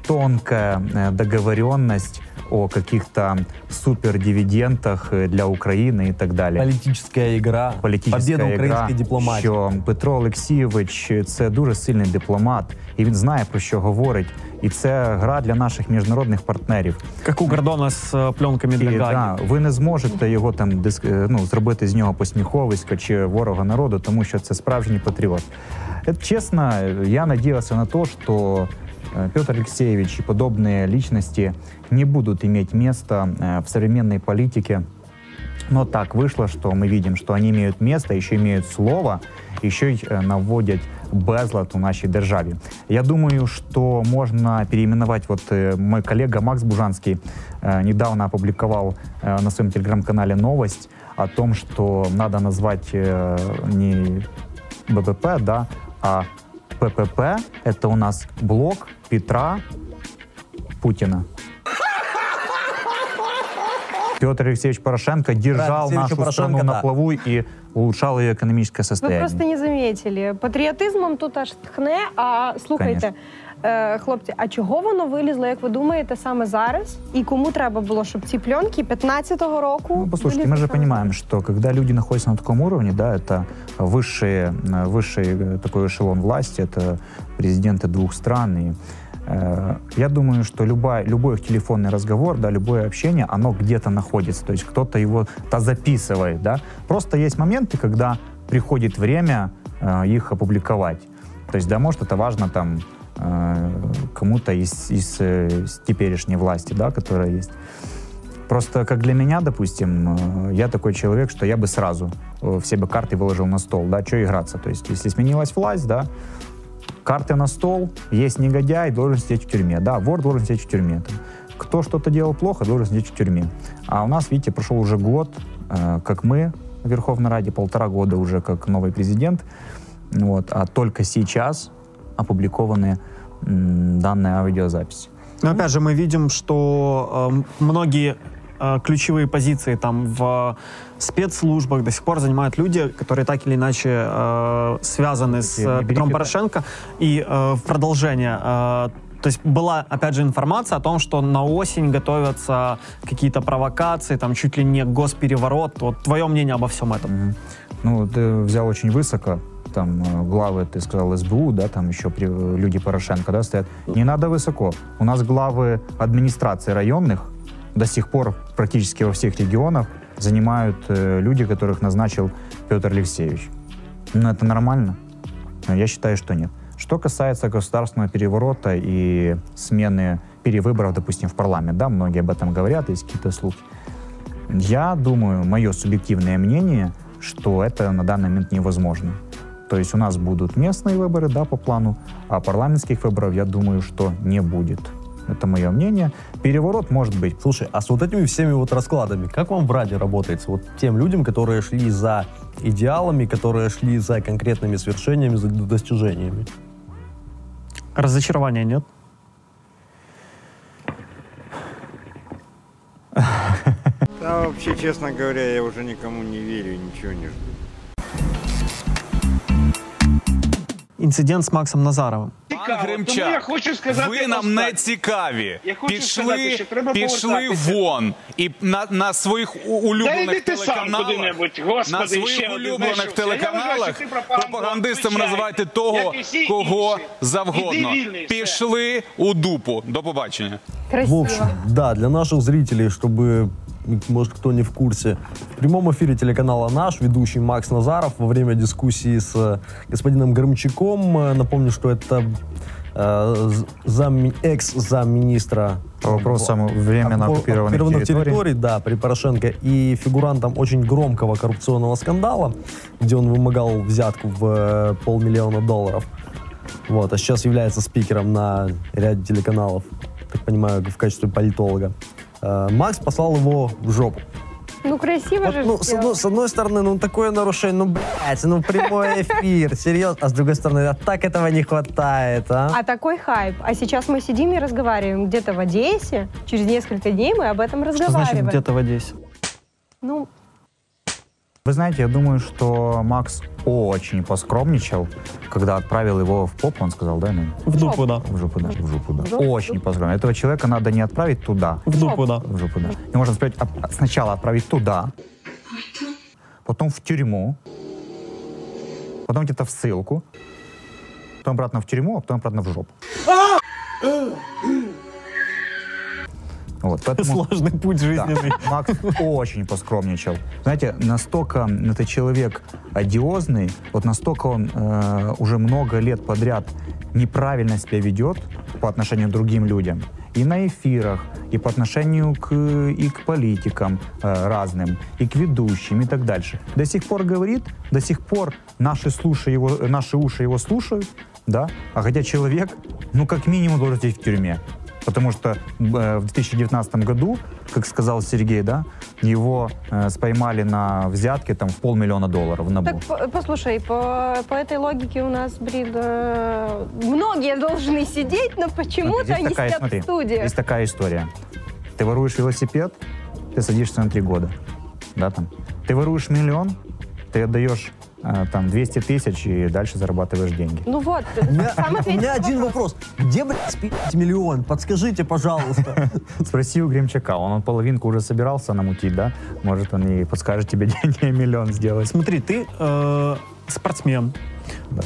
тонкая 0.07 0.81
э, 0.93 1.11
договоренность 1.11 2.21
о 2.50 2.68
каких-то 2.68 3.36
супердивидендах 3.70 5.08
э, 5.12 5.28
для 5.28 5.46
Украины 5.46 6.08
и 6.08 6.12
так 6.12 6.34
далее. 6.34 6.60
Политическая 6.60 7.36
игра, 7.36 7.74
Політична 7.80 8.18
победа 8.18 8.42
ігра, 8.44 8.54
української 8.54 8.94
дипломатії. 8.98 9.40
що 9.40 9.72
Петро 9.84 10.12
Олексійович 10.12 11.12
це 11.26 11.50
дуже 11.50 11.74
сильний 11.74 12.06
дипломат, 12.06 12.64
і 12.96 13.04
він 13.04 13.14
знає 13.14 13.44
про 13.50 13.60
що 13.60 13.80
говорить. 13.80 14.26
І 14.62 14.68
це 14.68 15.16
гра 15.20 15.40
для 15.40 15.54
наших 15.54 15.90
міжнародних 15.90 16.40
партнерів. 16.42 16.96
Как 17.22 17.42
у 17.42 17.46
Гордона 17.46 17.86
с 17.90 18.14
э, 18.14 18.32
пленками 18.32 18.76
для 18.76 18.90
І, 18.90 18.96
Гаги. 18.98 19.14
да, 19.14 19.38
ви 19.48 19.60
не 19.60 19.70
зможете 19.70 20.30
його 20.30 20.52
там 20.52 20.70
диск, 20.82 21.04
е, 21.04 21.26
ну, 21.30 21.38
зробити 21.38 21.88
з 21.88 21.94
нього 21.94 22.14
посміховисько 22.14 22.96
чи 22.96 23.24
ворога 23.24 23.64
народу, 23.64 23.98
тому 23.98 24.24
що 24.24 24.38
це 24.38 24.54
справжній 24.54 24.98
патріот. 24.98 25.42
Е, 26.08 26.14
Честно, 26.22 26.72
я 27.06 27.26
надеялся 27.26 27.74
на 27.74 27.86
то, 27.86 28.04
что 28.04 28.68
э, 29.16 29.28
Петр 29.32 29.52
Алексеевич 29.52 30.20
и 30.20 30.22
подобные 30.22 30.86
личности 30.86 31.52
Не 31.91 32.05
будут 32.05 32.45
иметь 32.45 32.73
места 32.73 33.29
э, 33.39 33.61
в 33.61 33.69
современной 33.69 34.19
политике. 34.19 34.83
Но 35.69 35.85
так 35.85 36.15
вышло, 36.15 36.47
что 36.47 36.71
мы 36.71 36.87
видим, 36.87 37.15
что 37.15 37.33
они 37.33 37.51
имеют 37.51 37.79
место, 37.81 38.13
еще 38.13 38.35
имеют 38.35 38.65
слово, 38.65 39.21
еще 39.61 39.93
э, 39.93 40.21
наводять 40.21 40.81
безлад 41.11 41.75
у 41.75 41.79
нашей 41.79 42.09
державе. 42.09 42.57
Я 42.87 43.03
думаю, 43.03 43.47
что 43.47 44.03
можно 44.05 44.65
переименовать, 44.69 45.27
вот 45.27 45.41
э, 45.49 45.75
мой 45.75 46.01
коллега 46.01 46.41
Макс 46.41 46.63
Бужанский 46.63 47.19
недавно 47.61 48.25
опубликовал 48.25 48.95
на 49.21 49.49
своем 49.49 49.69
телеграм-канале 49.69 50.35
новость 50.35 50.89
о 51.17 51.27
том, 51.27 51.53
что 51.53 52.07
надо 52.13 52.39
назвать 52.39 52.93
не 52.93 54.23
ББП, 54.87 55.41
да, 55.41 55.67
а 56.01 56.23
ППП. 56.79 57.41
Это 57.65 57.89
у 57.89 57.95
нас 57.95 58.27
блок 58.41 58.87
Петра 59.09 59.59
Путина. 60.81 61.25
Петр 64.20 64.46
Алексеевич 64.46 64.80
Порошенко 64.80 65.34
держал 65.34 65.88
Алексеевича 65.88 66.00
нашу 66.02 66.16
Порошенко, 66.16 66.32
страну 66.32 66.58
да. 66.58 66.64
на 66.64 66.80
плаву 66.80 67.12
и 67.12 67.44
улучшал 67.74 68.20
ее 68.20 68.32
экономическое 68.32 68.82
Ви 68.82 68.86
состояние. 68.86 69.20
просто 69.20 69.44
не 69.44 69.56
заметили. 69.56 70.34
Патріотизмом 70.40 71.16
тут 71.16 71.36
аж 71.36 71.52
тхне. 71.52 71.98
А 72.16 72.52
слухайте, 72.66 73.12
е, 73.62 73.98
хлопці, 73.98 74.34
а 74.36 74.48
чого 74.48 74.80
воно 74.80 75.06
вилізло, 75.06 75.46
як 75.46 75.62
ви 75.62 75.68
думаєте, 75.68 76.16
саме 76.16 76.46
зараз? 76.46 76.96
І 77.14 77.24
кому 77.24 77.50
треба 77.50 77.80
було, 77.80 78.04
щоб 78.04 78.22
ці 78.24 78.38
пленки 78.38 78.82
15-го 78.82 79.60
року? 79.60 79.96
Ну, 80.04 80.08
послушайте, 80.10 80.48
вилізли 80.48 80.54
мы 80.54 80.56
же 80.56 80.66
саме 80.66 80.78
понимаем, 80.78 81.12
что 81.12 81.40
когда 81.40 81.72
люди 81.72 81.92
находятся 81.92 82.30
на 82.30 82.36
таком 82.36 82.60
уровне, 82.60 82.92
да, 82.92 83.16
это 83.16 83.44
высший, 83.78 84.30
э, 84.30 84.86
высший 84.86 85.24
э, 85.24 85.58
такой 85.58 85.86
эшелон 85.86 86.20
власти, 86.20 86.62
это 86.62 86.98
президенты 87.38 87.86
двух 87.86 88.14
стран, 88.14 88.56
и 88.56 88.70
Э, 88.70 89.07
я 89.95 90.09
думаю, 90.09 90.43
что 90.43 90.65
любой 90.65 91.35
их 91.35 91.45
телефонный 91.45 91.89
разговор, 91.89 92.37
да, 92.37 92.49
любое 92.49 92.87
общение, 92.87 93.25
оно 93.29 93.51
где-то 93.51 93.89
находится. 93.89 94.43
То 94.43 94.53
есть 94.53 94.63
кто-то 94.63 94.97
его 94.97 95.27
то 95.51 95.59
записывает. 95.59 96.41
Да? 96.41 96.59
Просто 96.87 97.17
есть 97.17 97.37
моменты, 97.37 97.77
когда 97.77 98.17
приходит 98.47 98.97
время 98.97 99.51
э, 99.81 100.07
их 100.07 100.31
опубликовать. 100.31 101.01
То 101.51 101.55
есть, 101.57 101.67
да, 101.67 101.77
может, 101.79 102.01
это 102.01 102.15
важно 102.15 102.49
там 102.49 102.79
э, 103.17 103.91
кому-то 104.15 104.51
из, 104.51 104.89
из, 104.89 105.17
э, 105.19 105.47
из 105.47 105.81
теперешней 105.85 106.35
власти, 106.35 106.73
да, 106.73 106.89
которая 106.89 107.29
есть. 107.29 107.51
Просто 108.47 108.83
как 108.83 108.99
для 108.99 109.13
меня, 109.13 109.41
допустим, 109.41 110.49
э, 110.49 110.53
я 110.53 110.67
такой 110.67 110.93
человек, 110.93 111.29
что 111.29 111.45
я 111.45 111.55
бы 111.55 111.67
сразу 111.67 112.11
э, 112.41 112.59
все 112.63 112.77
бы 112.77 112.87
карты 112.87 113.15
выложил 113.15 113.45
на 113.45 113.59
стол, 113.59 113.85
да, 113.87 114.03
что 114.03 114.23
играться. 114.23 114.57
То 114.57 114.69
есть, 114.69 114.89
если 114.89 115.09
сменилась 115.09 115.55
власть, 115.55 115.85
да, 115.85 116.05
карты 117.03 117.35
на 117.35 117.47
стол, 117.47 117.89
есть 118.11 118.39
негодяй, 118.39 118.91
должен 118.91 119.19
сидеть 119.19 119.45
в 119.45 119.49
тюрьме, 119.49 119.79
да, 119.79 119.99
вор 119.99 120.21
должен 120.21 120.41
сидеть 120.41 120.61
в 120.61 120.67
тюрьме. 120.67 121.01
Кто 121.57 121.81
что-то 121.81 122.09
делал 122.09 122.33
плохо, 122.33 122.65
должен 122.65 122.87
сидеть 122.87 123.07
в 123.07 123.15
тюрьме. 123.15 123.49
А 123.87 124.03
у 124.03 124.07
нас, 124.07 124.31
видите, 124.31 124.51
прошел 124.51 124.79
уже 124.79 124.97
год, 124.97 125.29
э, 125.69 125.99
как 126.03 126.23
мы 126.23 126.53
в 126.83 126.89
Верховной 126.89 127.29
Раде, 127.29 127.51
полтора 127.51 127.87
года 127.89 128.17
уже 128.17 128.41
как 128.41 128.67
новый 128.67 128.91
президент, 128.91 129.43
вот, 130.11 130.51
а 130.51 130.65
только 130.65 131.03
сейчас 131.03 131.71
опубликованы 132.15 132.99
м, 133.45 133.99
данные 133.99 134.35
аудиозаписи. 134.35 135.09
Но 135.41 135.51
опять 135.51 135.71
же, 135.71 135.79
мы 135.79 135.93
видим, 135.93 136.29
что 136.29 137.31
э, 137.31 137.63
многие 137.63 138.17
э, 138.59 138.79
ключевые 138.83 139.27
позиции 139.27 139.75
там 139.75 140.05
в 140.05 140.55
спецслужбах 140.97 141.83
до 141.83 141.91
сих 141.91 142.03
пор 142.03 142.19
занимают 142.19 142.57
люди, 142.57 142.87
которые 142.89 143.25
так 143.25 143.47
или 143.47 143.55
иначе 143.55 143.89
э, 143.89 144.77
связаны 144.81 145.41
с 145.41 145.59
э, 145.59 145.83
Петром. 145.85 146.09
Порошенко. 146.11 146.63
И 146.99 147.25
э, 147.27 147.53
в 147.53 147.63
продолжение, 147.63 148.37
э, 148.41 148.89
то 149.21 149.27
есть 149.27 149.39
была, 149.43 149.85
опять 149.89 150.15
же, 150.15 150.21
информация 150.21 150.77
о 150.77 150.81
том, 150.81 150.99
что 150.99 151.21
на 151.21 151.43
осень 151.43 151.91
готовятся 151.91 152.77
какие-то 153.03 153.41
провокации, 153.41 154.17
там 154.17 154.33
чуть 154.33 154.57
ли 154.57 154.63
не 154.63 154.85
госпереворот. 154.85 155.81
Вот 155.81 156.03
твое 156.03 156.27
мнение 156.27 156.55
обо 156.55 156.67
всем 156.67 156.93
этом? 156.93 157.11
Мгм. 157.11 157.35
Ну, 157.83 158.07
ты 158.07 158.41
взял 158.43 158.67
очень 158.67 158.91
высоко, 158.91 159.39
там 159.73 160.01
э, 160.03 160.23
главы, 160.23 160.65
ты 160.65 160.81
сказал, 160.81 161.15
СБУ, 161.15 161.51
да, 161.53 161.67
там 161.67 161.89
еще 161.89 162.09
при- 162.09 162.27
э, 162.27 162.57
люди 162.57 162.79
Порошенко, 162.79 163.31
да, 163.31 163.43
стоят. 163.43 163.67
Не 163.87 164.03
надо 164.03 164.27
высоко. 164.27 164.71
У 164.99 165.05
нас 165.05 165.23
главы 165.23 165.79
администрации 165.97 166.73
районных 166.73 167.19
до 167.75 167.85
сих 167.85 168.09
пор 168.09 168.35
практически 168.55 169.03
во 169.03 169.11
всех 169.13 169.39
регионах 169.39 169.87
занимают 170.17 170.77
э, 170.89 171.19
люди, 171.21 171.45
которых 171.45 171.81
назначил 171.81 172.31
Петр 172.67 172.91
Алексеевич. 172.91 173.49
Ну, 174.13 174.29
это 174.29 174.45
нормально? 174.45 174.97
Но 175.67 175.75
я 175.75 175.87
считаю, 175.87 176.17
что 176.17 176.33
нет. 176.33 176.49
Что 176.77 176.97
касается 176.97 177.49
государственного 177.49 178.09
переворота 178.09 178.73
и 178.75 179.35
смены 179.55 180.21
перевыборов, 180.43 180.93
допустим, 180.93 181.29
в 181.29 181.35
парламент, 181.35 181.77
да, 181.77 181.89
многие 181.89 182.19
об 182.19 182.29
этом 182.29 182.53
говорят, 182.53 182.89
есть 182.89 183.03
какие-то 183.03 183.31
слухи. 183.31 183.59
Я 184.49 184.95
думаю, 184.95 185.45
мое 185.45 185.71
субъективное 185.73 186.37
мнение, 186.37 186.93
что 187.19 187.63
это 187.63 187.91
на 187.91 188.03
данный 188.03 188.29
момент 188.29 188.51
невозможно. 188.51 189.11
То 189.69 189.77
есть 189.77 189.93
у 189.93 189.97
нас 189.97 190.17
будут 190.17 190.55
местные 190.55 190.97
выборы, 190.97 191.29
да, 191.29 191.45
по 191.45 191.57
плану, 191.57 191.97
а 192.27 192.39
парламентских 192.39 193.03
выборов, 193.03 193.33
я 193.33 193.45
думаю, 193.45 193.81
что 193.81 194.11
не 194.23 194.41
будет. 194.41 194.79
Это 195.29 195.47
мое 195.47 195.69
мнение. 195.69 196.11
Переворот 196.41 196.91
может 196.91 197.15
быть. 197.19 197.39
Слушай, 197.41 197.69
а 197.71 197.81
с 197.81 197.89
вот 197.89 198.01
этими 198.01 198.25
всеми 198.25 198.51
вот 198.51 198.73
раскладами, 198.73 199.27
как 199.27 199.51
вам 199.51 199.67
в 199.67 199.71
Раде 199.71 199.97
работается? 199.97 200.49
Вот 200.51 200.61
тем 200.81 200.97
людям, 200.97 201.23
которые 201.23 201.61
шли 201.61 201.89
за 201.89 202.25
идеалами, 202.61 203.25
которые 203.25 203.69
шли 203.69 203.99
за 203.99 204.21
конкретными 204.21 204.75
свершениями, 204.77 205.35
за 205.35 205.47
достижениями. 205.47 206.45
Разочарования 207.95 208.63
нет? 208.63 208.83
Да, 213.13 214.41
вообще, 214.47 214.75
честно 214.75 215.11
говоря, 215.11 215.53
я 215.53 215.63
уже 215.63 215.83
никому 215.83 216.23
не 216.23 216.39
верю, 216.39 216.77
ничего 216.77 217.13
не 217.13 217.27
жду. 217.27 217.35
Инцидент 220.97 221.45
с 221.45 221.51
Максом 221.51 221.83
Назаровым. 221.83 222.31
Пан 222.67 222.77
Гримчак, 222.77 223.17
Тому 223.17 223.31
я 223.31 223.39
хочу 223.39 223.75
сказати 223.75 224.09
ви 224.09 224.27
нам 224.27 224.53
не 224.53 224.73
цікаві. 224.73 225.59
Я 225.63 225.75
хочу 225.75 225.93
Пішли, 225.95 226.23
сказати, 226.23 226.51
що 226.55 226.65
треба 226.65 226.93
пішли 226.93 227.49
вон 227.49 228.13
і 228.37 228.51
на, 228.61 228.85
на 228.89 229.13
своїх 229.13 229.55
улюблених 229.67 230.41
ти 230.41 230.55
телеканалах. 230.55 231.35
господи, 231.65 231.91
на 231.91 232.07
своїх 232.07 232.51
улюблених 232.55 233.11
телеканалах 233.11 234.01
пропагандистами 234.29 235.17
називайте 235.17 235.65
того, 235.65 236.13
всі 236.21 236.47
кого 236.47 236.93
інші. 236.99 237.09
завгодно. 237.21 237.91
Вільний, 237.91 238.25
все. 238.25 238.35
Пішли 238.35 239.03
у 239.17 239.33
дупу. 239.33 239.83
До 239.87 240.03
побачення. 240.03 240.59
Красиво. 240.91 241.15
В 241.17 241.19
общем, 241.21 241.47
да, 241.67 241.93
для 241.93 242.09
наших 242.09 242.41
зрителей, 242.41 242.87
чтобы, 242.87 243.49
может, 244.07 244.33
кто 244.33 244.51
не 244.51 244.63
в 244.63 244.71
курсе, 244.71 245.17
в 245.55 245.57
прямом 245.57 245.91
эфире 245.91 246.15
телеканала 246.15 246.69
«Наш» 246.69 247.01
ведущий 247.01 247.39
Макс 247.39 247.69
Назаров 247.69 248.13
во 248.17 248.27
время 248.27 248.55
дискуссии 248.55 249.17
с 249.19 249.33
э, 249.35 249.59
господином 249.87 250.33
Громчаком, 250.33 251.17
э, 251.17 251.33
напомню, 251.33 251.71
что 251.71 251.89
это 251.89 252.23
э, 252.95 253.51
зам, 253.85 254.33
экс-замминистра 254.41 255.77
По 256.01 256.11
вопросам 256.11 256.67
временно 256.67 257.25
оккупированных 257.25 257.73
оккупированных 257.73 258.03
территорий. 258.03 258.25
территорий, 258.25 258.53
да, 258.53 258.79
при 258.79 258.95
Порошенко, 258.95 259.53
и 259.61 259.95
фигурантом 259.95 260.53
очень 260.57 260.81
громкого 260.81 261.35
коррупционного 261.35 261.95
скандала, 261.95 262.53
где 262.99 263.15
он 263.15 263.29
вымогал 263.29 263.81
взятку 263.81 264.27
в 264.27 264.45
э, 264.45 264.95
полмиллиона 265.05 265.61
долларов. 265.61 266.05
Вот, 266.87 267.13
а 267.13 267.17
сейчас 267.17 267.45
является 267.45 267.81
спикером 267.81 268.33
на 268.33 268.67
ряде 268.93 269.23
телеканалов, 269.23 269.83
так 270.31 270.43
понимаю, 270.43 270.83
в 270.83 270.97
качестве 270.97 271.29
политолога. 271.29 271.91
Э, 272.41 272.67
Макс 272.71 272.99
послал 272.99 273.35
его 273.35 273.71
в 273.81 273.91
жопу. 273.91 274.19
Ну, 274.83 274.97
красиво 274.97 275.45
Вот, 275.45 275.53
же 275.53 275.63
ну, 275.65 275.77
с, 275.77 275.93
одной, 275.93 276.15
с 276.15 276.23
одной 276.23 276.47
стороны, 276.47 276.81
ну, 276.81 276.97
такое 276.97 277.31
нарушение, 277.31 277.83
ну, 277.83 277.85
блядь, 277.85 278.43
ну, 278.43 278.61
прямой 278.61 279.21
эфир, 279.23 279.75
серьезно. 279.75 280.19
А 280.21 280.29
с 280.29 280.31
другой 280.31 280.55
стороны, 280.55 280.87
а 280.87 280.93
так 280.93 281.25
этого 281.25 281.47
не 281.47 281.63
хватает, 281.63 282.45
а? 282.49 282.71
А 282.73 282.83
такой 282.83 283.17
хайп. 283.17 283.55
А 283.61 283.73
сейчас 283.73 284.07
мы 284.07 284.21
сидим 284.21 284.53
и 284.53 284.59
разговариваем 284.59 285.27
где-то 285.27 285.53
в 285.53 285.59
Одессе. 285.59 286.29
Через 286.45 286.65
несколько 286.65 287.11
дней 287.11 287.33
мы 287.33 287.49
об 287.49 287.59
этом 287.59 287.81
Что 287.81 287.91
разговариваем. 287.91 288.25
значит 288.27 288.47
где-то 288.47 288.73
в 288.73 288.77
Одессе? 288.77 289.15
Ну, 290.01 290.29
Вы 291.65 291.73
знаете, 291.73 292.03
я 292.03 292.07
думаю, 292.07 292.39
что 292.39 293.01
Макс 293.03 293.41
очень 293.65 294.23
поскромничал, 294.23 295.07
когда 295.49 295.75
отправил 295.75 296.19
его 296.19 296.45
в 296.47 296.53
поп, 296.53 296.81
он 296.81 296.89
сказал, 296.89 297.17
да, 297.19 297.31
ну, 297.31 297.45
В 297.65 297.77
дупу, 297.77 298.05
да. 298.05 298.19
в 298.19 298.37
жопу, 298.37 298.59
да, 298.59 298.69
в 298.69 298.87
жопу, 298.87 299.13
да. 299.13 299.23
В 299.23 299.27
жопу? 299.27 299.43
Очень 299.43 299.79
поскромничал. 299.79 300.17
Этого 300.17 300.33
человека 300.33 300.67
надо 300.67 300.91
не 300.91 301.01
отправить 301.01 301.43
туда, 301.43 301.79
В 301.85 301.99
дупу, 301.99 302.25
да. 302.25 302.39
в 302.39 302.57
жопу, 302.57 302.79
да. 302.79 302.89
И 303.13 303.17
можно 303.17 303.33
сказать, 303.33 303.55
сначала 303.91 304.33
отправить 304.33 304.67
туда, 304.67 305.11
потом 306.65 306.89
в 306.89 307.01
тюрьму, 307.01 307.55
потом 309.27 309.43
где-то 309.43 309.65
в 309.65 309.69
ссылку, 309.69 310.23
потом 311.39 311.53
обратно 311.53 311.81
в 311.81 311.85
тюрьму, 311.85 312.17
а 312.17 312.21
потом 312.21 312.37
обратно 312.37 312.61
в 312.61 312.69
жопу. 312.69 312.93
Вот, 316.81 317.01
поэтому... 317.05 317.45
Сложный 317.45 317.71
путь 317.71 317.99
Да, 317.99 318.07
жизненный. 318.07 318.51
Макс 318.69 318.93
очень 319.19 319.65
поскромничал. 319.65 320.35
Знаете, 320.63 320.95
настолько 320.99 321.69
это 321.89 322.05
человек 322.05 322.61
одиозный, 322.93 323.69
вот 323.93 324.05
настолько 324.05 324.47
он 324.47 324.71
э, 324.73 325.33
уже 325.39 325.57
много 325.57 325.99
лет 325.99 326.25
подряд 326.25 326.67
неправильно 327.13 327.77
себя 327.77 327.99
ведет 327.99 328.37
по 328.79 328.89
отношению 328.89 329.29
к 329.29 329.31
другим 329.31 329.65
людям. 329.65 330.01
И 330.35 330.43
на 330.45 330.67
эфирах, 330.67 331.25
и 331.51 331.57
по 331.57 331.69
отношению 331.69 332.35
к, 332.35 332.53
и 332.53 333.09
к 333.09 333.25
политикам 333.25 333.99
э, 334.21 334.47
разным, 334.47 334.97
и 335.17 335.27
к 335.27 335.35
ведущим, 335.35 336.01
и 336.01 336.05
так 336.05 336.23
дальше. 336.23 336.59
До 336.75 336.85
сих 336.85 337.03
пор 337.03 337.23
говорит, 337.23 337.63
до 337.91 337.99
сих 337.99 338.21
пор 338.21 338.53
наши, 338.77 339.09
слушай 339.09 339.51
его, 339.51 339.69
наши 339.87 340.17
уши 340.17 340.43
его 340.43 340.57
слушают, 340.57 341.07
да, 341.47 341.67
а 341.93 342.03
хотя 342.03 342.21
человек, 342.21 342.69
ну, 343.13 343.25
как 343.25 343.47
минимум, 343.47 343.79
должен 343.79 343.97
сидеть 343.97 344.19
в 344.19 344.23
тюрьме. 344.23 344.59
Потому 345.09 345.31
что 345.31 345.57
э, 345.79 346.17
в 346.19 346.25
2019 346.25 346.95
году, 346.97 347.39
как 347.73 347.87
сказал 347.87 348.21
Сергей, 348.21 348.61
да, 348.61 348.85
его 349.23 349.71
э, 349.89 350.09
споймали 350.11 350.61
на 350.61 351.09
взятке 351.09 351.55
там 351.55 351.69
в 351.69 351.77
полмиллиона 351.77 352.27
долларов 352.27 352.69
НАБУ. 352.69 352.85
так 352.85 353.03
по- 353.05 353.27
послушай, 353.27 353.81
по, 353.81 354.37
по 354.47 354.53
этой 354.53 354.77
логике 354.77 355.23
у 355.23 355.29
нас, 355.29 355.53
блин, 355.53 355.93
э, 355.95 356.85
многие 357.01 357.55
должны 357.57 358.05
сидеть, 358.05 358.55
но 358.55 358.69
почему-то 358.69 359.23
Здесь 359.23 359.37
они 359.37 359.47
такая, 359.47 359.69
сидят 359.69 359.79
смотри, 359.79 359.99
в 360.01 360.03
студии. 360.03 360.43
Есть 360.43 360.55
такая 360.55 360.83
история. 360.83 361.27
Ты 361.97 362.05
воруешь 362.05 362.37
велосипед, 362.37 362.93
ты 363.55 363.63
садишься 363.63 364.03
на 364.03 364.11
три 364.11 364.21
года. 364.21 364.51
Да, 365.15 365.31
там. 365.31 365.47
Ты 365.87 365.95
воруешь 365.95 366.29
миллион, 366.29 366.77
ты 367.33 367.41
отдаешь 367.41 367.91
там 368.51 368.67
200 368.69 368.99
тысяч 368.99 369.45
и 369.45 369.67
дальше 369.69 369.97
зарабатываешь 369.97 370.51
деньги. 370.51 370.81
Ну 370.85 370.99
вот, 370.99 371.23
У 371.41 371.53
меня, 371.53 371.73
сам 371.73 371.93
у 371.93 371.97
ответил 371.97 372.19
меня 372.19 372.33
на 372.33 372.33
один 372.35 372.61
вопрос. 372.61 372.95
Где, 373.17 373.45
блядь, 373.45 373.71
спить 373.71 373.93
миллион? 374.13 374.63
Подскажите, 374.63 375.23
пожалуйста. 375.23 376.11
Спроси 376.45 376.81
у 376.81 376.89
Гремчака, 376.89 377.37
он, 377.37 377.61
половинку 377.61 378.07
уже 378.07 378.21
собирался 378.21 378.73
намутить, 378.73 379.15
да? 379.15 379.31
Может, 379.63 379.93
он 379.93 380.07
и 380.07 380.25
подскажет 380.25 380.69
тебе 380.69 380.87
деньги 381.03 381.25
миллион 381.25 381.73
сделать. 381.73 382.07
Смотри, 382.07 382.39
ты 382.39 382.67
э, 382.79 383.35
спортсмен, 383.67 384.33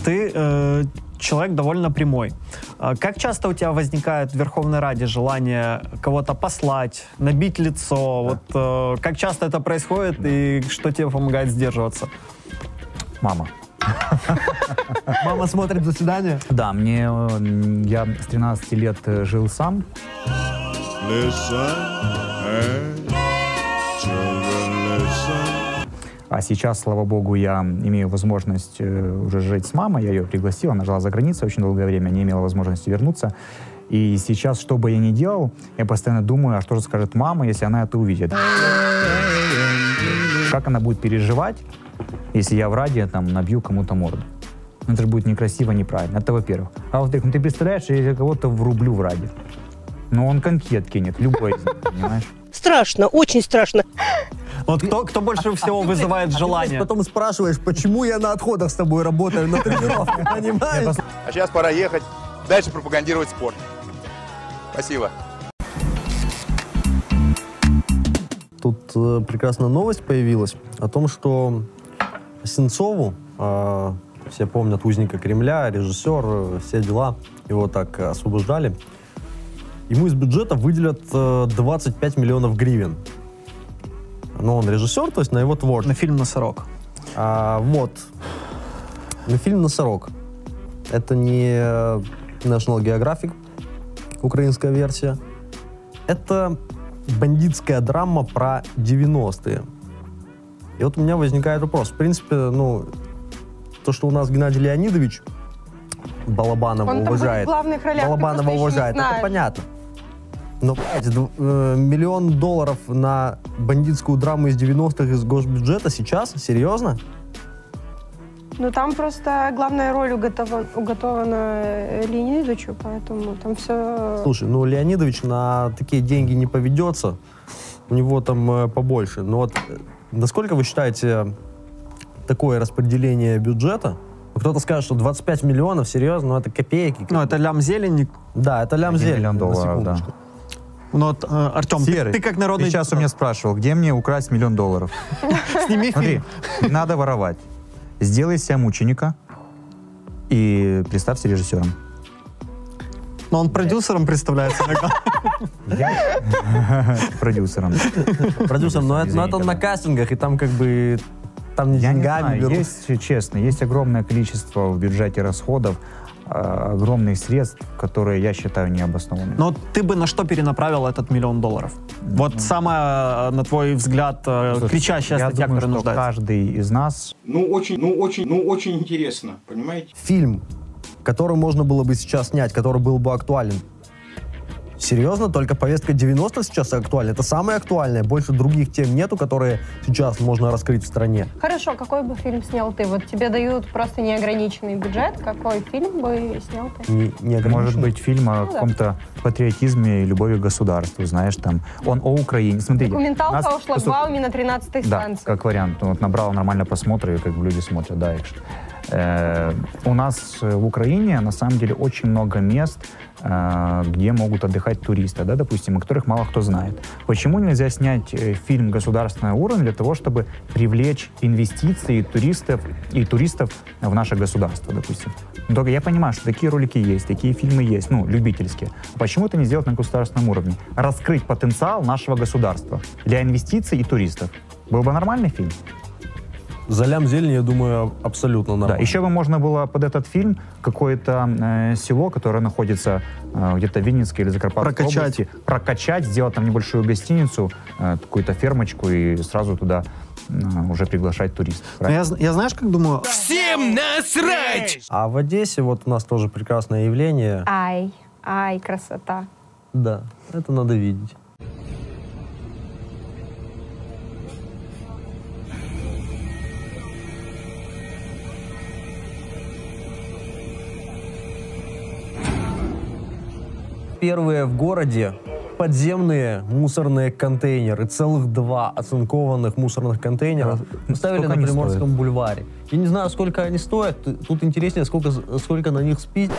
ты 0.04 0.32
э, 0.34 0.84
человек 1.24 1.56
довольно 1.56 1.92
прямой. 1.92 2.32
А 2.80 2.96
Как 2.96 3.18
часто 3.18 3.48
у 3.48 3.54
тебя 3.54 3.72
возникает 3.72 4.32
в 4.32 4.36
Верховной 4.36 4.80
Раде 4.80 5.06
желание 5.06 5.82
кого-то 6.02 6.34
послать, 6.34 7.08
набить 7.18 7.60
лицо? 7.60 8.24
Вот 8.24 8.40
э, 8.54 9.02
как 9.02 9.18
часто 9.18 9.46
это 9.46 9.60
происходит 9.60 10.18
и 10.24 10.64
что 10.70 10.92
тебе 10.92 11.10
помогает 11.10 11.50
сдерживаться? 11.50 12.10
Мама. 13.24 13.48
Мама 15.26 15.48
смотрит 15.48 15.86
заседание? 15.86 16.40
Да, 16.50 16.74
мне 16.74 17.08
э, 17.10 17.84
я 17.86 18.06
с 18.06 18.28
13 18.28 18.74
лет 18.74 18.98
э, 19.06 19.24
жил 19.24 19.48
сам. 19.48 19.86
А 26.30 26.42
сейчас, 26.42 26.82
слава 26.82 27.06
богу, 27.06 27.36
я 27.36 27.62
имею 27.62 28.10
возможность 28.10 28.76
э, 28.80 29.12
уже 29.26 29.40
жить 29.40 29.66
с 29.66 29.74
мамой. 29.74 30.04
Я 30.04 30.10
ее 30.10 30.24
пригласил, 30.24 30.72
она 30.72 30.84
жила 30.84 31.00
за 31.00 31.10
границей 31.10 31.46
очень 31.46 31.62
долгое 31.64 31.86
время, 31.86 32.10
не 32.10 32.24
имела 32.24 32.42
возможности 32.42 32.90
вернуться. 32.90 33.34
И 33.88 34.18
сейчас, 34.18 34.60
что 34.60 34.78
бы 34.78 34.92
я 34.92 34.98
ни 34.98 35.12
делал, 35.12 35.52
я 35.78 35.86
постоянно 35.86 36.24
думаю, 36.24 36.58
а 36.58 36.62
что 36.62 36.76
же 36.76 36.82
скажет 36.82 37.16
мама, 37.16 37.48
если 37.48 37.64
она 37.64 37.84
это 37.84 37.98
увидит. 37.98 38.34
Как 40.52 40.68
она 40.68 40.82
будет 40.82 41.00
переживать, 41.00 41.64
если 42.34 42.56
я 42.56 42.70
в 42.70 42.74
раде 42.74 43.08
там 43.08 43.28
набью 43.28 43.62
кому-то 43.62 43.96
морду. 43.96 44.24
Ну, 44.88 44.94
это 44.94 45.04
же 45.04 45.08
будет 45.08 45.26
некрасиво, 45.26 45.72
неправильно. 45.72 46.18
Это 46.18 46.34
во-первых. 46.34 46.70
А 46.92 47.00
во-вторых, 47.00 47.26
ну 47.26 47.32
ты 47.32 47.40
представляешь, 47.40 47.84
если 47.84 48.04
я 48.04 48.16
кого-то 48.16 48.50
врублю 48.50 48.94
в 48.94 49.02
раде. 49.02 49.30
Ну 50.12 50.28
он 50.28 50.42
конкет 50.42 50.90
кинет, 50.90 51.20
любой 51.20 51.52
из 51.52 51.64
них, 51.64 51.76
понимаешь? 51.78 52.24
Страшно, 52.52 53.08
очень 53.08 53.42
страшно. 53.42 53.84
Вот 54.68 54.84
кто, 54.84 55.06
кто 55.06 55.22
больше 55.22 55.56
всего 55.56 55.82
вызывает 55.82 56.32
желание? 56.32 56.80
Потом 56.80 57.02
спрашиваешь, 57.04 57.60
почему 57.60 58.04
я 58.04 58.20
на 58.20 58.32
отходах 58.32 58.70
с 58.70 58.76
тобой 58.76 59.04
работаю 59.04 59.48
на 59.48 59.62
тренировке, 59.62 60.24
понимаешь? 60.24 60.96
А 61.28 61.32
сейчас 61.32 61.50
пора 61.50 61.70
ехать, 61.70 62.04
дальше 62.48 62.70
пропагандировать 62.70 63.30
спорт. 63.30 63.56
Спасибо. 64.72 65.10
Тут 68.62 68.92
э, 68.96 69.22
прекрасная 69.28 69.68
новость 69.68 70.04
появилась 70.04 70.56
о 70.78 70.88
том, 70.88 71.10
что 71.10 71.64
Сенцову, 72.44 73.14
э, 73.40 73.94
все 74.30 74.46
помнят 74.46 74.86
узника 74.86 75.18
Кремля, 75.18 75.70
режиссер, 75.70 76.24
э, 76.26 76.60
все 76.66 76.82
дела, 76.82 77.16
его 77.50 77.68
так 77.68 78.00
э, 78.00 78.06
освобождали. 78.06 78.76
Ему 79.90 80.08
из 80.08 80.14
бюджета 80.14 80.56
выделят 80.56 81.02
э, 81.14 81.48
25 81.56 82.18
миллионов 82.18 82.56
гривен. 82.56 82.96
Но 84.40 84.58
он 84.58 84.70
режиссер, 84.70 85.12
то 85.12 85.22
есть 85.22 85.32
на 85.32 85.40
его 85.40 85.56
творчество. 85.56 85.90
На 85.90 85.96
фильм 85.96 86.16
«Носорог». 86.16 86.66
А, 87.16 87.60
вот. 87.60 87.92
На 89.28 89.38
фильм 89.38 89.62
«Носорог». 89.62 90.10
Это 90.92 91.16
не 91.16 91.50
э, 91.56 92.02
National 92.44 92.82
Geographic, 92.82 93.32
украинская 94.22 94.72
версия. 94.72 95.18
Это 96.08 96.58
бандитская 97.20 97.82
драма 97.82 98.24
про 98.24 98.64
90-е. 98.78 99.64
И 100.80 100.84
вот 100.84 100.98
у 100.98 101.02
меня 101.02 101.18
возникает 101.18 101.62
вопрос. 101.62 101.90
В 101.90 101.94
принципе, 101.94 102.36
ну, 102.36 102.86
то, 103.84 103.92
что 103.92 104.08
у 104.08 104.12
нас 104.12 104.30
Геннадий 104.30 104.62
Леонидович 104.62 105.22
Балабанова 106.28 106.90
Он 106.90 106.98
там 107.04 107.08
уважает, 107.08 107.46
главных 107.46 107.84
ролях, 107.84 108.06
Балабанова 108.06 108.50
уважает, 108.52 108.96
это 108.96 109.20
понятно. 109.22 109.64
Но, 110.62 110.76
блядь, 110.76 111.06
э, 111.06 111.76
миллион 111.78 112.40
долларов 112.40 112.78
на 112.88 113.40
бандитскую 113.60 114.18
драму 114.18 114.48
из 114.48 114.56
90-х 114.56 115.04
из 115.04 115.26
госбюджета 115.26 115.90
сейчас? 115.90 116.34
Серьезно? 116.38 116.98
Ну 118.60 118.72
там 118.72 118.94
просто 118.94 119.52
главная 119.54 119.92
роль 119.92 120.14
уготована, 120.14 120.66
уготована 120.76 121.62
э, 121.66 122.06
Леонидовичу, 122.08 122.76
поэтому 122.82 123.36
там 123.36 123.56
все... 123.56 124.20
Слушай, 124.24 124.48
ну 124.48 124.64
Леонидович 124.64 125.24
на 125.24 125.72
такие 125.78 126.02
деньги 126.02 126.34
не 126.34 126.46
поведется. 126.46 127.18
У 127.90 127.96
него 127.96 128.22
там 128.22 128.50
э, 128.50 128.68
побольше. 128.70 129.22
Но 129.22 129.38
вот 129.38 129.54
насколько 130.14 130.56
вы 130.56 130.64
считаете 130.64 131.36
такое 132.28 132.60
распределение 132.60 133.38
бюджета? 133.40 133.98
Ну, 134.34 134.40
Кто-то 134.40 134.60
скажет, 134.60 134.86
что 134.86 134.96
25 134.96 135.44
миллионов, 135.44 135.88
серьезно, 135.88 136.30
ну 136.30 136.38
это 136.38 136.50
копейки. 136.50 137.06
Ну, 137.10 137.22
это 137.22 137.38
лям 137.38 137.62
зелень. 137.62 138.08
Да, 138.34 138.64
это 138.64 138.76
лям 138.76 138.96
Один 138.96 139.06
зелень. 139.08 139.20
миллион 139.20 139.38
долларов, 139.38 139.84
да. 139.84 139.96
секундочку. 139.98 140.14
Ну 140.94 141.08
вот, 141.08 141.24
э, 141.24 141.52
Артем, 141.56 141.84
ты, 141.86 142.12
ты 142.12 142.22
как 142.22 142.38
народный... 142.38 142.66
Ты 142.66 142.72
сейчас 142.72 142.94
у 142.94 142.96
меня 142.96 143.08
спрашивал, 143.08 143.56
где 143.56 143.74
мне 143.74 143.92
украсть 143.94 144.30
миллион 144.32 144.56
долларов? 144.56 144.92
Сними 145.68 145.92
Смотри, 145.92 146.10
фильм. 146.10 146.24
не 146.62 146.70
надо 146.70 146.98
воровать. 146.98 147.38
Сделай 148.00 148.38
себя 148.38 148.60
мученика 148.60 149.16
и 150.30 150.84
представься 150.90 151.28
режиссером. 151.28 151.72
Но 153.32 153.40
он 153.40 153.50
продюсером 153.50 154.06
представляется 154.06 154.64
иногда. 154.68 154.90
Продюсером. 157.20 157.74
Продюсер, 158.48 158.82
но 158.82 159.02
это, 159.02 159.16
но 159.16 159.22
это 159.24 159.38
Извините, 159.38 159.46
на 159.48 159.56
кастингах, 159.56 160.12
и 160.12 160.16
там 160.16 160.38
как 160.38 160.50
бы 160.50 160.98
там 161.56 161.72
не 161.72 161.78
Я 161.80 161.90
не 161.94 162.00
деньгами 162.00 162.22
знаю, 162.22 162.42
берут. 162.42 162.58
есть, 162.58 163.02
честно, 163.02 163.38
есть 163.38 163.62
огромное 163.62 164.04
количество 164.04 164.70
в 164.70 164.80
бюджете 164.80 165.22
расходов, 165.22 165.78
э, 166.26 166.32
огромных 166.32 167.18
средств, 167.18 167.60
которые 167.78 168.22
я 168.24 168.34
считаю 168.34 168.72
необоснованными. 168.72 169.36
Но 169.38 169.54
ты 169.74 169.84
бы 169.84 169.96
на 169.96 170.08
что 170.08 170.24
перенаправил 170.24 170.88
этот 170.88 171.12
миллион 171.12 171.42
долларов? 171.42 171.74
Вот 172.02 172.42
самая, 172.42 173.30
на 173.32 173.44
твой 173.44 173.76
взгляд, 173.76 174.24
э, 174.26 174.56
Слушай, 174.58 174.72
кричащая 174.72 175.20
я 175.20 175.28
статья, 175.28 175.46
думаю, 175.48 175.62
которая 175.62 175.80
что 175.82 175.90
нуждается. 175.90 176.04
каждый 176.18 176.48
из 176.48 176.72
нас 176.72 177.16
Ну, 177.24 177.46
очень, 177.46 177.78
ну, 177.80 177.94
очень, 178.00 178.26
ну, 178.28 178.42
очень 178.48 178.80
интересно, 178.80 179.34
понимаете? 179.48 179.90
Фильм, 179.96 180.42
который 181.04 181.36
можно 181.36 181.64
было 181.64 181.84
бы 181.84 181.94
сейчас 181.96 182.30
снять, 182.30 182.52
который 182.52 182.82
был 182.82 182.98
бы 182.98 183.14
актуален. 183.14 183.56
Серьезно? 184.88 185.30
Только 185.30 185.56
повестка 185.56 185.94
90 185.94 186.44
сейчас 186.44 186.74
актуальна? 186.74 187.12
Это 187.12 187.24
самое 187.24 187.58
актуальное? 187.58 188.04
Больше 188.04 188.34
других 188.34 188.70
тем 188.70 188.94
нету, 188.96 189.16
которые 189.16 189.60
сейчас 189.86 190.20
можно 190.20 190.52
раскрыть 190.52 190.84
в 190.84 190.88
стране? 190.88 191.28
Хорошо, 191.40 191.76
какой 191.76 192.04
бы 192.04 192.16
фильм 192.16 192.44
снял 192.44 192.74
ты? 192.74 192.84
Вот 192.86 193.06
тебе 193.06 193.30
дают 193.30 193.66
просто 193.72 194.02
неограниченный 194.02 194.76
бюджет, 194.76 195.14
какой 195.24 195.62
фильм 195.62 196.02
бы 196.02 196.42
снял 196.52 196.70
ты? 196.86 197.14
Не? 197.22 197.40
Может 197.48 197.80
быть, 197.80 197.98
фильм 197.98 198.30
о 198.30 198.42
Ну 198.42 198.46
да. 198.48 198.52
каком-то 198.52 198.96
патриотизме 199.24 200.04
и 200.04 200.06
любови 200.06 200.36
к 200.36 200.42
государству, 200.42 201.06
знаешь, 201.06 201.38
там, 201.38 201.62
он 201.86 202.02
о 202.04 202.14
Украине. 202.14 202.60
Смотрите, 202.60 202.92
Документалка 202.92 203.36
нас- 203.36 203.46
о 203.46 203.60
шлагбауме 203.62 204.20
на 204.20 204.30
13-й 204.30 204.82
Да, 204.90 205.00
станции. 205.00 205.24
как 205.24 205.46
вариант. 205.46 205.78
Ну, 205.82 205.90
Вот 205.90 206.02
набрал 206.02 206.34
нормально 206.34 206.66
просмотры, 206.66 207.16
и 207.16 207.18
как 207.20 207.34
бы 207.38 207.46
люди 207.46 207.62
смотрят, 207.62 207.98
да, 208.00 208.18
экшен. 208.18 208.38
Э, 208.90 209.54
у 209.86 209.94
нас 209.94 210.40
э, 210.42 210.50
в 210.56 210.66
Украине, 210.66 211.20
на 211.22 211.32
самом 211.32 211.58
деле, 211.58 211.74
очень 211.74 212.10
много 212.10 212.40
мест, 212.40 212.80
где 213.24 214.12
могут 214.12 214.44
отдыхать 214.44 214.82
туристы, 214.82 215.24
да, 215.24 215.36
допустим, 215.36 215.78
о 215.78 215.80
которых 215.80 216.08
мало 216.08 216.26
кто 216.26 216.42
знает. 216.42 216.78
Почему 217.08 217.40
нельзя 217.40 217.70
снять 217.70 218.14
э, 218.14 218.34
фильм 218.34 218.70
государственного 218.70 219.36
уровня 219.36 219.64
для 219.64 219.72
того, 219.72 219.94
чтобы 219.96 220.26
привлечь 220.54 221.10
инвестиции 221.22 222.02
туристов 222.02 222.62
и 222.92 223.06
туристов 223.06 223.50
в 223.80 223.94
наше 223.94 224.16
государство, 224.16 224.74
допустим? 224.74 225.14
Ну, 225.48 225.56
Только 225.56 225.72
я 225.72 225.80
понимаю, 225.80 226.14
что 226.14 226.26
такие 226.26 226.50
ролики 226.50 226.78
есть, 226.78 227.08
такие 227.08 227.34
фильмы 227.34 227.64
есть, 227.64 227.90
ну, 227.90 228.06
любительские. 228.06 228.70
Почему 228.96 229.28
это 229.28 229.38
не 229.38 229.46
сделать 229.46 229.68
на 229.68 229.74
государственном 229.74 230.30
уровне? 230.30 230.56
Раскрыть 230.76 231.24
потенциал 231.24 231.82
нашего 231.84 232.16
государства 232.16 232.82
для 233.06 233.22
инвестиций 233.22 233.78
и 233.80 233.84
туристов. 233.84 234.30
Был 234.70 234.84
бы 234.84 234.92
нормальный 234.92 235.30
фильм? 235.30 235.50
За 236.68 236.86
лям 236.86 237.08
зелень, 237.08 237.32
я 237.34 237.42
думаю, 237.42 237.92
абсолютно 238.04 238.54
Да, 238.54 238.60
нормально. 238.60 238.82
еще 238.82 239.02
бы 239.02 239.10
можно 239.10 239.40
было 239.40 239.66
под 239.66 239.84
этот 239.84 240.08
фильм 240.08 240.38
какое-то 240.62 241.30
э, 241.40 241.76
село, 241.76 242.10
которое 242.10 242.40
находится 242.40 243.02
э, 243.34 243.54
где-то 243.58 243.80
в 243.82 243.84
Винницкой 243.84 244.24
или 244.26 244.30
Закарпатской 244.32 244.74
Прокачать. 244.74 245.20
области, 245.20 245.30
прокачать, 245.46 246.06
сделать 246.06 246.34
там 246.36 246.46
небольшую 246.46 246.84
гостиницу, 246.86 247.52
э, 247.80 247.98
какую-то 247.98 248.34
фермочку 248.34 248.90
и 248.90 249.18
сразу 249.18 249.58
туда 249.58 249.84
э, 250.30 250.34
уже 250.72 250.86
приглашать 250.86 251.36
туристов. 251.36 251.66
Но 251.82 251.90
Я, 251.90 252.04
я 252.18 252.34
знаешь, 252.34 252.54
как 252.54 252.72
думаю, 252.72 253.02
Всем 253.02 253.76
насрать! 253.76 254.80
А 254.90 255.08
в 255.10 255.18
Одессе 255.18 255.62
вот 255.62 255.82
у 255.86 255.90
нас 255.90 256.04
тоже 256.06 256.30
прекрасное 256.30 256.86
явление. 256.86 257.44
Ай, 257.46 257.92
ай, 258.24 258.60
красота. 258.60 259.26
Да, 259.74 260.04
это 260.32 260.52
надо 260.54 260.76
видеть. 260.76 261.14
Первые 274.04 274.44
в 274.44 274.58
городе 274.58 275.14
подземные 275.58 276.42
мусорные 276.42 277.10
контейнеры, 277.10 277.86
целых 277.86 278.34
два 278.34 278.74
оцинкованных 278.76 279.56
мусорных 279.56 280.02
контейнера 280.02 280.60
поставили 280.90 281.20
сколько 281.20 281.40
на 281.40 281.46
Приморском 281.46 281.78
стоят? 281.78 281.96
бульваре. 281.96 282.46
Я 282.70 282.78
не 282.80 282.88
знаю, 282.88 283.10
сколько 283.10 283.44
они 283.44 283.58
стоят. 283.58 283.96
Тут 284.28 284.44
интереснее, 284.44 284.84
сколько, 284.84 285.10
сколько 285.40 285.72
на 285.72 285.80
них 285.80 286.02
спить. 286.02 286.32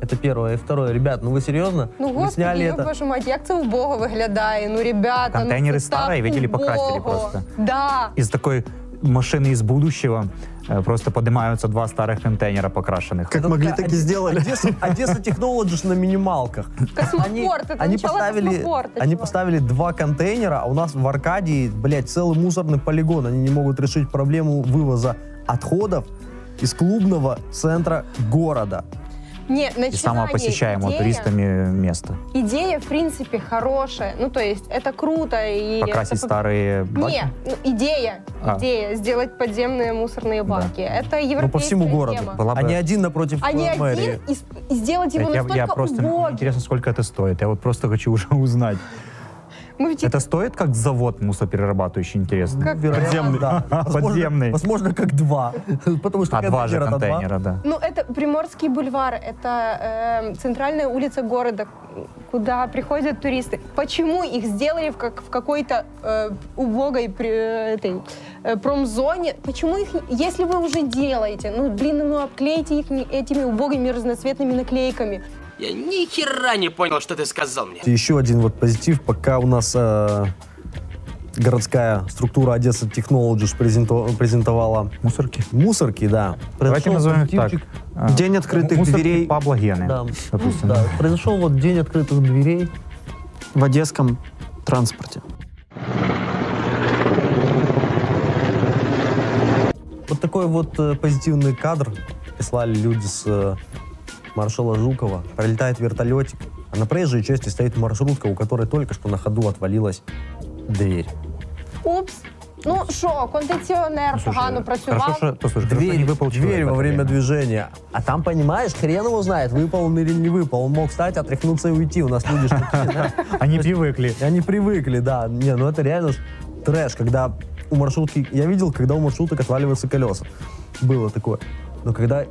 Это 0.00 0.14
первое. 0.14 0.54
И 0.54 0.56
второе. 0.58 0.92
Ребят, 0.92 1.24
ну 1.24 1.32
вы 1.32 1.40
серьезно? 1.40 1.88
Ну, 1.98 2.10
вы 2.10 2.14
господи, 2.14 2.34
сняли 2.34 2.66
это? 2.66 2.84
боже 2.84 3.04
мать, 3.04 3.26
як 3.26 3.44
це 3.44 3.54
убого 3.54 3.96
виглядає. 3.96 4.68
Ну, 4.68 4.82
ребята, 4.82 5.38
Контейнери 5.38 5.72
ну, 5.72 5.80
старые, 5.80 6.22
видели, 6.22 6.46
покрасили 6.46 7.00
просто. 7.00 7.42
Да. 7.56 8.10
Из 8.16 8.28
такой 8.28 8.62
машины 9.02 9.48
из 9.48 9.62
будущего 9.62 10.26
э, 10.68 10.82
просто 10.82 11.10
поднимаются 11.10 11.68
два 11.68 11.86
старых 11.88 12.22
контейнера 12.22 12.68
покрашенных. 12.68 13.30
Как 13.30 13.48
могли, 13.48 13.72
так 13.72 13.88
и 13.88 13.96
сделали. 13.96 14.38
Одесса, 14.38 14.68
Одесса 14.80 15.20
Technologies 15.20 15.86
на 15.86 15.94
минималках. 15.94 16.66
Космопорт, 16.94 17.70
это 17.70 17.82
они 17.82 17.98
поставили, 17.98 18.64
они 18.98 19.16
поставили 19.16 19.58
два 19.58 19.92
контейнера, 19.92 20.60
а 20.62 20.64
у 20.66 20.74
нас 20.74 20.94
в 20.94 21.06
Аркадии, 21.06 21.68
блядь, 21.68 22.08
целый 22.08 22.38
мусорный 22.38 22.78
полигон. 22.78 23.26
Они 23.26 23.38
не 23.38 23.50
могут 23.50 23.80
решить 23.80 24.10
проблему 24.10 24.62
вывоза 24.62 25.16
отходов 25.46 26.04
из 26.60 26.74
клубного 26.74 27.38
центра 27.52 28.04
города. 28.30 28.84
Не, 29.48 29.62
И 29.62 29.68
начинание, 29.68 29.92
самого 29.98 30.26
посещаемого 30.28 30.88
идея- 30.90 30.98
туристами 30.98 31.70
места. 31.70 32.14
Идея, 32.34 32.80
в 32.80 32.84
принципе, 32.86 33.38
хорошая. 33.38 34.14
Ну, 34.18 34.30
то 34.30 34.40
есть, 34.40 34.64
это 34.68 34.92
круто. 34.92 35.36
И 35.48 35.80
Покрасить 35.80 36.12
это 36.18 36.26
старые 36.26 36.84
баки? 36.84 37.12
Не, 37.14 37.32
ну, 37.46 37.52
идея, 37.74 38.24
А. 38.42 38.58
идея 38.58 38.94
сделать 38.94 39.38
подземные 39.38 39.92
мусорные 39.94 40.42
баки. 40.42 40.80
Это 40.82 41.16
европейская 41.16 41.42
Ну, 41.42 41.48
по 41.48 41.58
всему 41.58 41.88
городу. 41.88 42.18
Была 42.36 42.54
бы- 42.54 42.60
А 42.60 42.62
не 42.62 42.74
один 42.74 43.00
напротив 43.00 43.38
А 43.42 43.52
не 43.52 43.72
мэрии. 43.74 44.00
один 44.00 44.20
и, 44.28 44.72
и 44.72 44.76
сделать 44.76 45.14
его 45.14 45.30
я, 45.30 45.42
настолько 45.42 45.56
я 45.56 45.66
просто 45.66 46.02
убогим. 46.06 46.34
интересно, 46.34 46.60
сколько 46.60 46.90
это 46.90 47.02
стоит. 47.02 47.40
Я 47.40 47.48
вот 47.48 47.60
просто 47.60 47.88
хочу 47.88 48.12
уже 48.12 48.26
узнать. 48.30 48.76
Мы 49.78 49.94
типа, 49.94 50.08
Это 50.08 50.20
стоит 50.20 50.56
как 50.56 50.74
завод 50.74 51.20
мусоперерабатывающий, 51.22 52.20
интересно? 52.20 52.64
Как- 52.64 52.76
Вероятно, 52.78 53.38
да. 53.38 53.64
Возможно- 53.70 54.08
Подземный. 54.08 54.50
Возможно, 54.52 54.94
как 54.94 55.14
два. 55.14 55.52
Потому 56.02 56.24
что 56.24 56.38
А 56.38 56.42
два 56.42 56.66
же 56.66 56.78
два. 56.78 56.88
контейнера, 56.90 57.38
да. 57.38 57.60
Ну, 57.64 57.76
это 57.76 58.04
Приморский 58.12 58.68
бульвар, 58.68 59.14
это 59.14 60.30
э, 60.30 60.34
центральная 60.34 60.88
улица 60.88 61.22
города, 61.22 61.66
куда 62.30 62.66
приходят 62.66 63.20
туристы. 63.20 63.60
Почему 63.76 64.22
их 64.22 64.44
сделали 64.44 64.90
в, 64.90 64.96
как, 64.96 65.22
в 65.22 65.30
какой-то 65.30 65.84
э, 66.02 66.30
убогой 66.56 67.08
при- 67.08 67.28
э, 67.30 67.74
этой, 67.74 68.02
э, 68.44 68.56
промзоне? 68.56 69.34
Почему 69.42 69.76
их, 69.76 69.88
если 70.08 70.44
вы 70.44 70.58
уже 70.64 70.82
делаете, 70.82 71.52
ну, 71.56 71.70
блин, 71.70 71.98
ну, 72.08 72.18
обклейте 72.22 72.80
их 72.80 72.90
этими 72.90 73.44
убогими 73.44 73.88
разноцветными 73.88 74.52
наклейками. 74.52 75.22
Я 75.58 75.72
ни 75.72 76.06
хера 76.06 76.56
не 76.56 76.68
понял, 76.68 77.00
что 77.00 77.16
ты 77.16 77.26
сказал 77.26 77.66
мне. 77.66 77.80
Еще 77.84 78.16
один 78.18 78.40
вот 78.40 78.54
позитив, 78.58 79.00
пока 79.02 79.38
у 79.40 79.46
нас 79.46 79.72
э, 79.74 80.26
городская 81.36 82.04
структура 82.08 82.52
Одесса 82.52 82.86
Technologies 82.86 83.56
презенто- 83.58 84.16
презентовала 84.16 84.90
мусорки. 85.02 85.42
Мусорки, 85.50 86.06
да. 86.06 86.36
Давайте 86.60 86.90
назовем 86.90 87.24
их 87.24 87.30
так. 87.32 87.52
А, 87.96 88.10
День 88.12 88.36
открытых 88.36 88.78
мусорки 88.78 89.00
дверей 89.02 89.26
Пабло 89.26 89.56
Гены, 89.58 89.88
Да. 89.88 90.06
допустим. 90.30 90.68
Да, 90.68 90.84
произошел 90.98 91.36
вот 91.38 91.58
день 91.58 91.78
открытых 91.80 92.22
дверей. 92.22 92.68
в 93.54 93.64
одесском 93.64 94.18
транспорте. 94.64 95.22
Вот 100.08 100.20
такой 100.20 100.46
вот 100.46 100.78
э, 100.78 100.94
позитивный 100.94 101.54
кадр 101.54 101.92
прислали 102.36 102.74
люди 102.74 103.04
с 103.06 103.22
э, 103.26 103.56
маршала 104.38 104.76
Жукова. 104.76 105.22
Пролетает 105.36 105.80
вертолетик, 105.80 106.38
а 106.70 106.76
на 106.76 106.86
проезжей 106.86 107.22
части 107.24 107.48
стоит 107.48 107.76
маршрутка, 107.76 108.26
у 108.26 108.34
которой 108.34 108.66
только 108.66 108.94
что 108.94 109.08
на 109.08 109.18
ходу 109.18 109.48
отвалилась 109.48 110.02
дверь. 110.68 111.06
Упс. 111.84 112.14
Ну 112.64 112.76
що, 112.90 113.28
кондиціонер 113.32 114.24
погано 114.24 114.62
працював. 114.62 115.00
Хорошо, 115.00 115.16
что, 115.16 115.36
послушай, 115.40 115.68
хорошо, 115.68 115.76
Дверь, 115.76 115.96
не 115.98 116.04
выпал 116.04 116.28
дверь 116.28 116.42
человек 116.42 116.66
в 116.66 116.70
во 116.70 116.76
время 116.76 117.04
движения. 117.04 117.68
А 117.92 118.02
там, 118.02 118.22
понимаешь, 118.22 118.74
хрен 118.74 119.04
его 119.04 119.22
знает, 119.22 119.52
выпал 119.52 119.84
он 119.84 119.98
или 119.98 120.12
не 120.12 120.28
выпал. 120.28 120.64
Он 120.64 120.72
мог 120.72 120.90
встать, 120.90 121.16
отряхнуться 121.16 121.68
и 121.68 121.72
уйти. 121.72 122.02
У 122.02 122.08
нас 122.08 122.24
люди 122.30 122.46
ж 122.46 122.50
такие, 122.50 122.84
знаешь, 122.92 123.12
Они 123.40 123.58
привыкли. 123.58 124.14
Они 124.20 124.40
привыкли, 124.40 124.98
да. 124.98 125.28
Не, 125.28 125.56
ну 125.56 125.68
это 125.68 125.82
реально 125.82 126.12
ж 126.12 126.16
трэш, 126.64 126.96
когда 126.96 127.30
у 127.70 127.76
маршрутки... 127.76 128.26
Я 128.32 128.46
видел, 128.46 128.72
когда 128.72 128.94
у 128.94 129.00
маршруток 129.00 129.40
отваливаются 129.40 129.88
колеса. 129.88 130.24
Было 130.80 131.10
такое. 131.10 131.38
Но 131.84 131.92
когда 131.92 132.24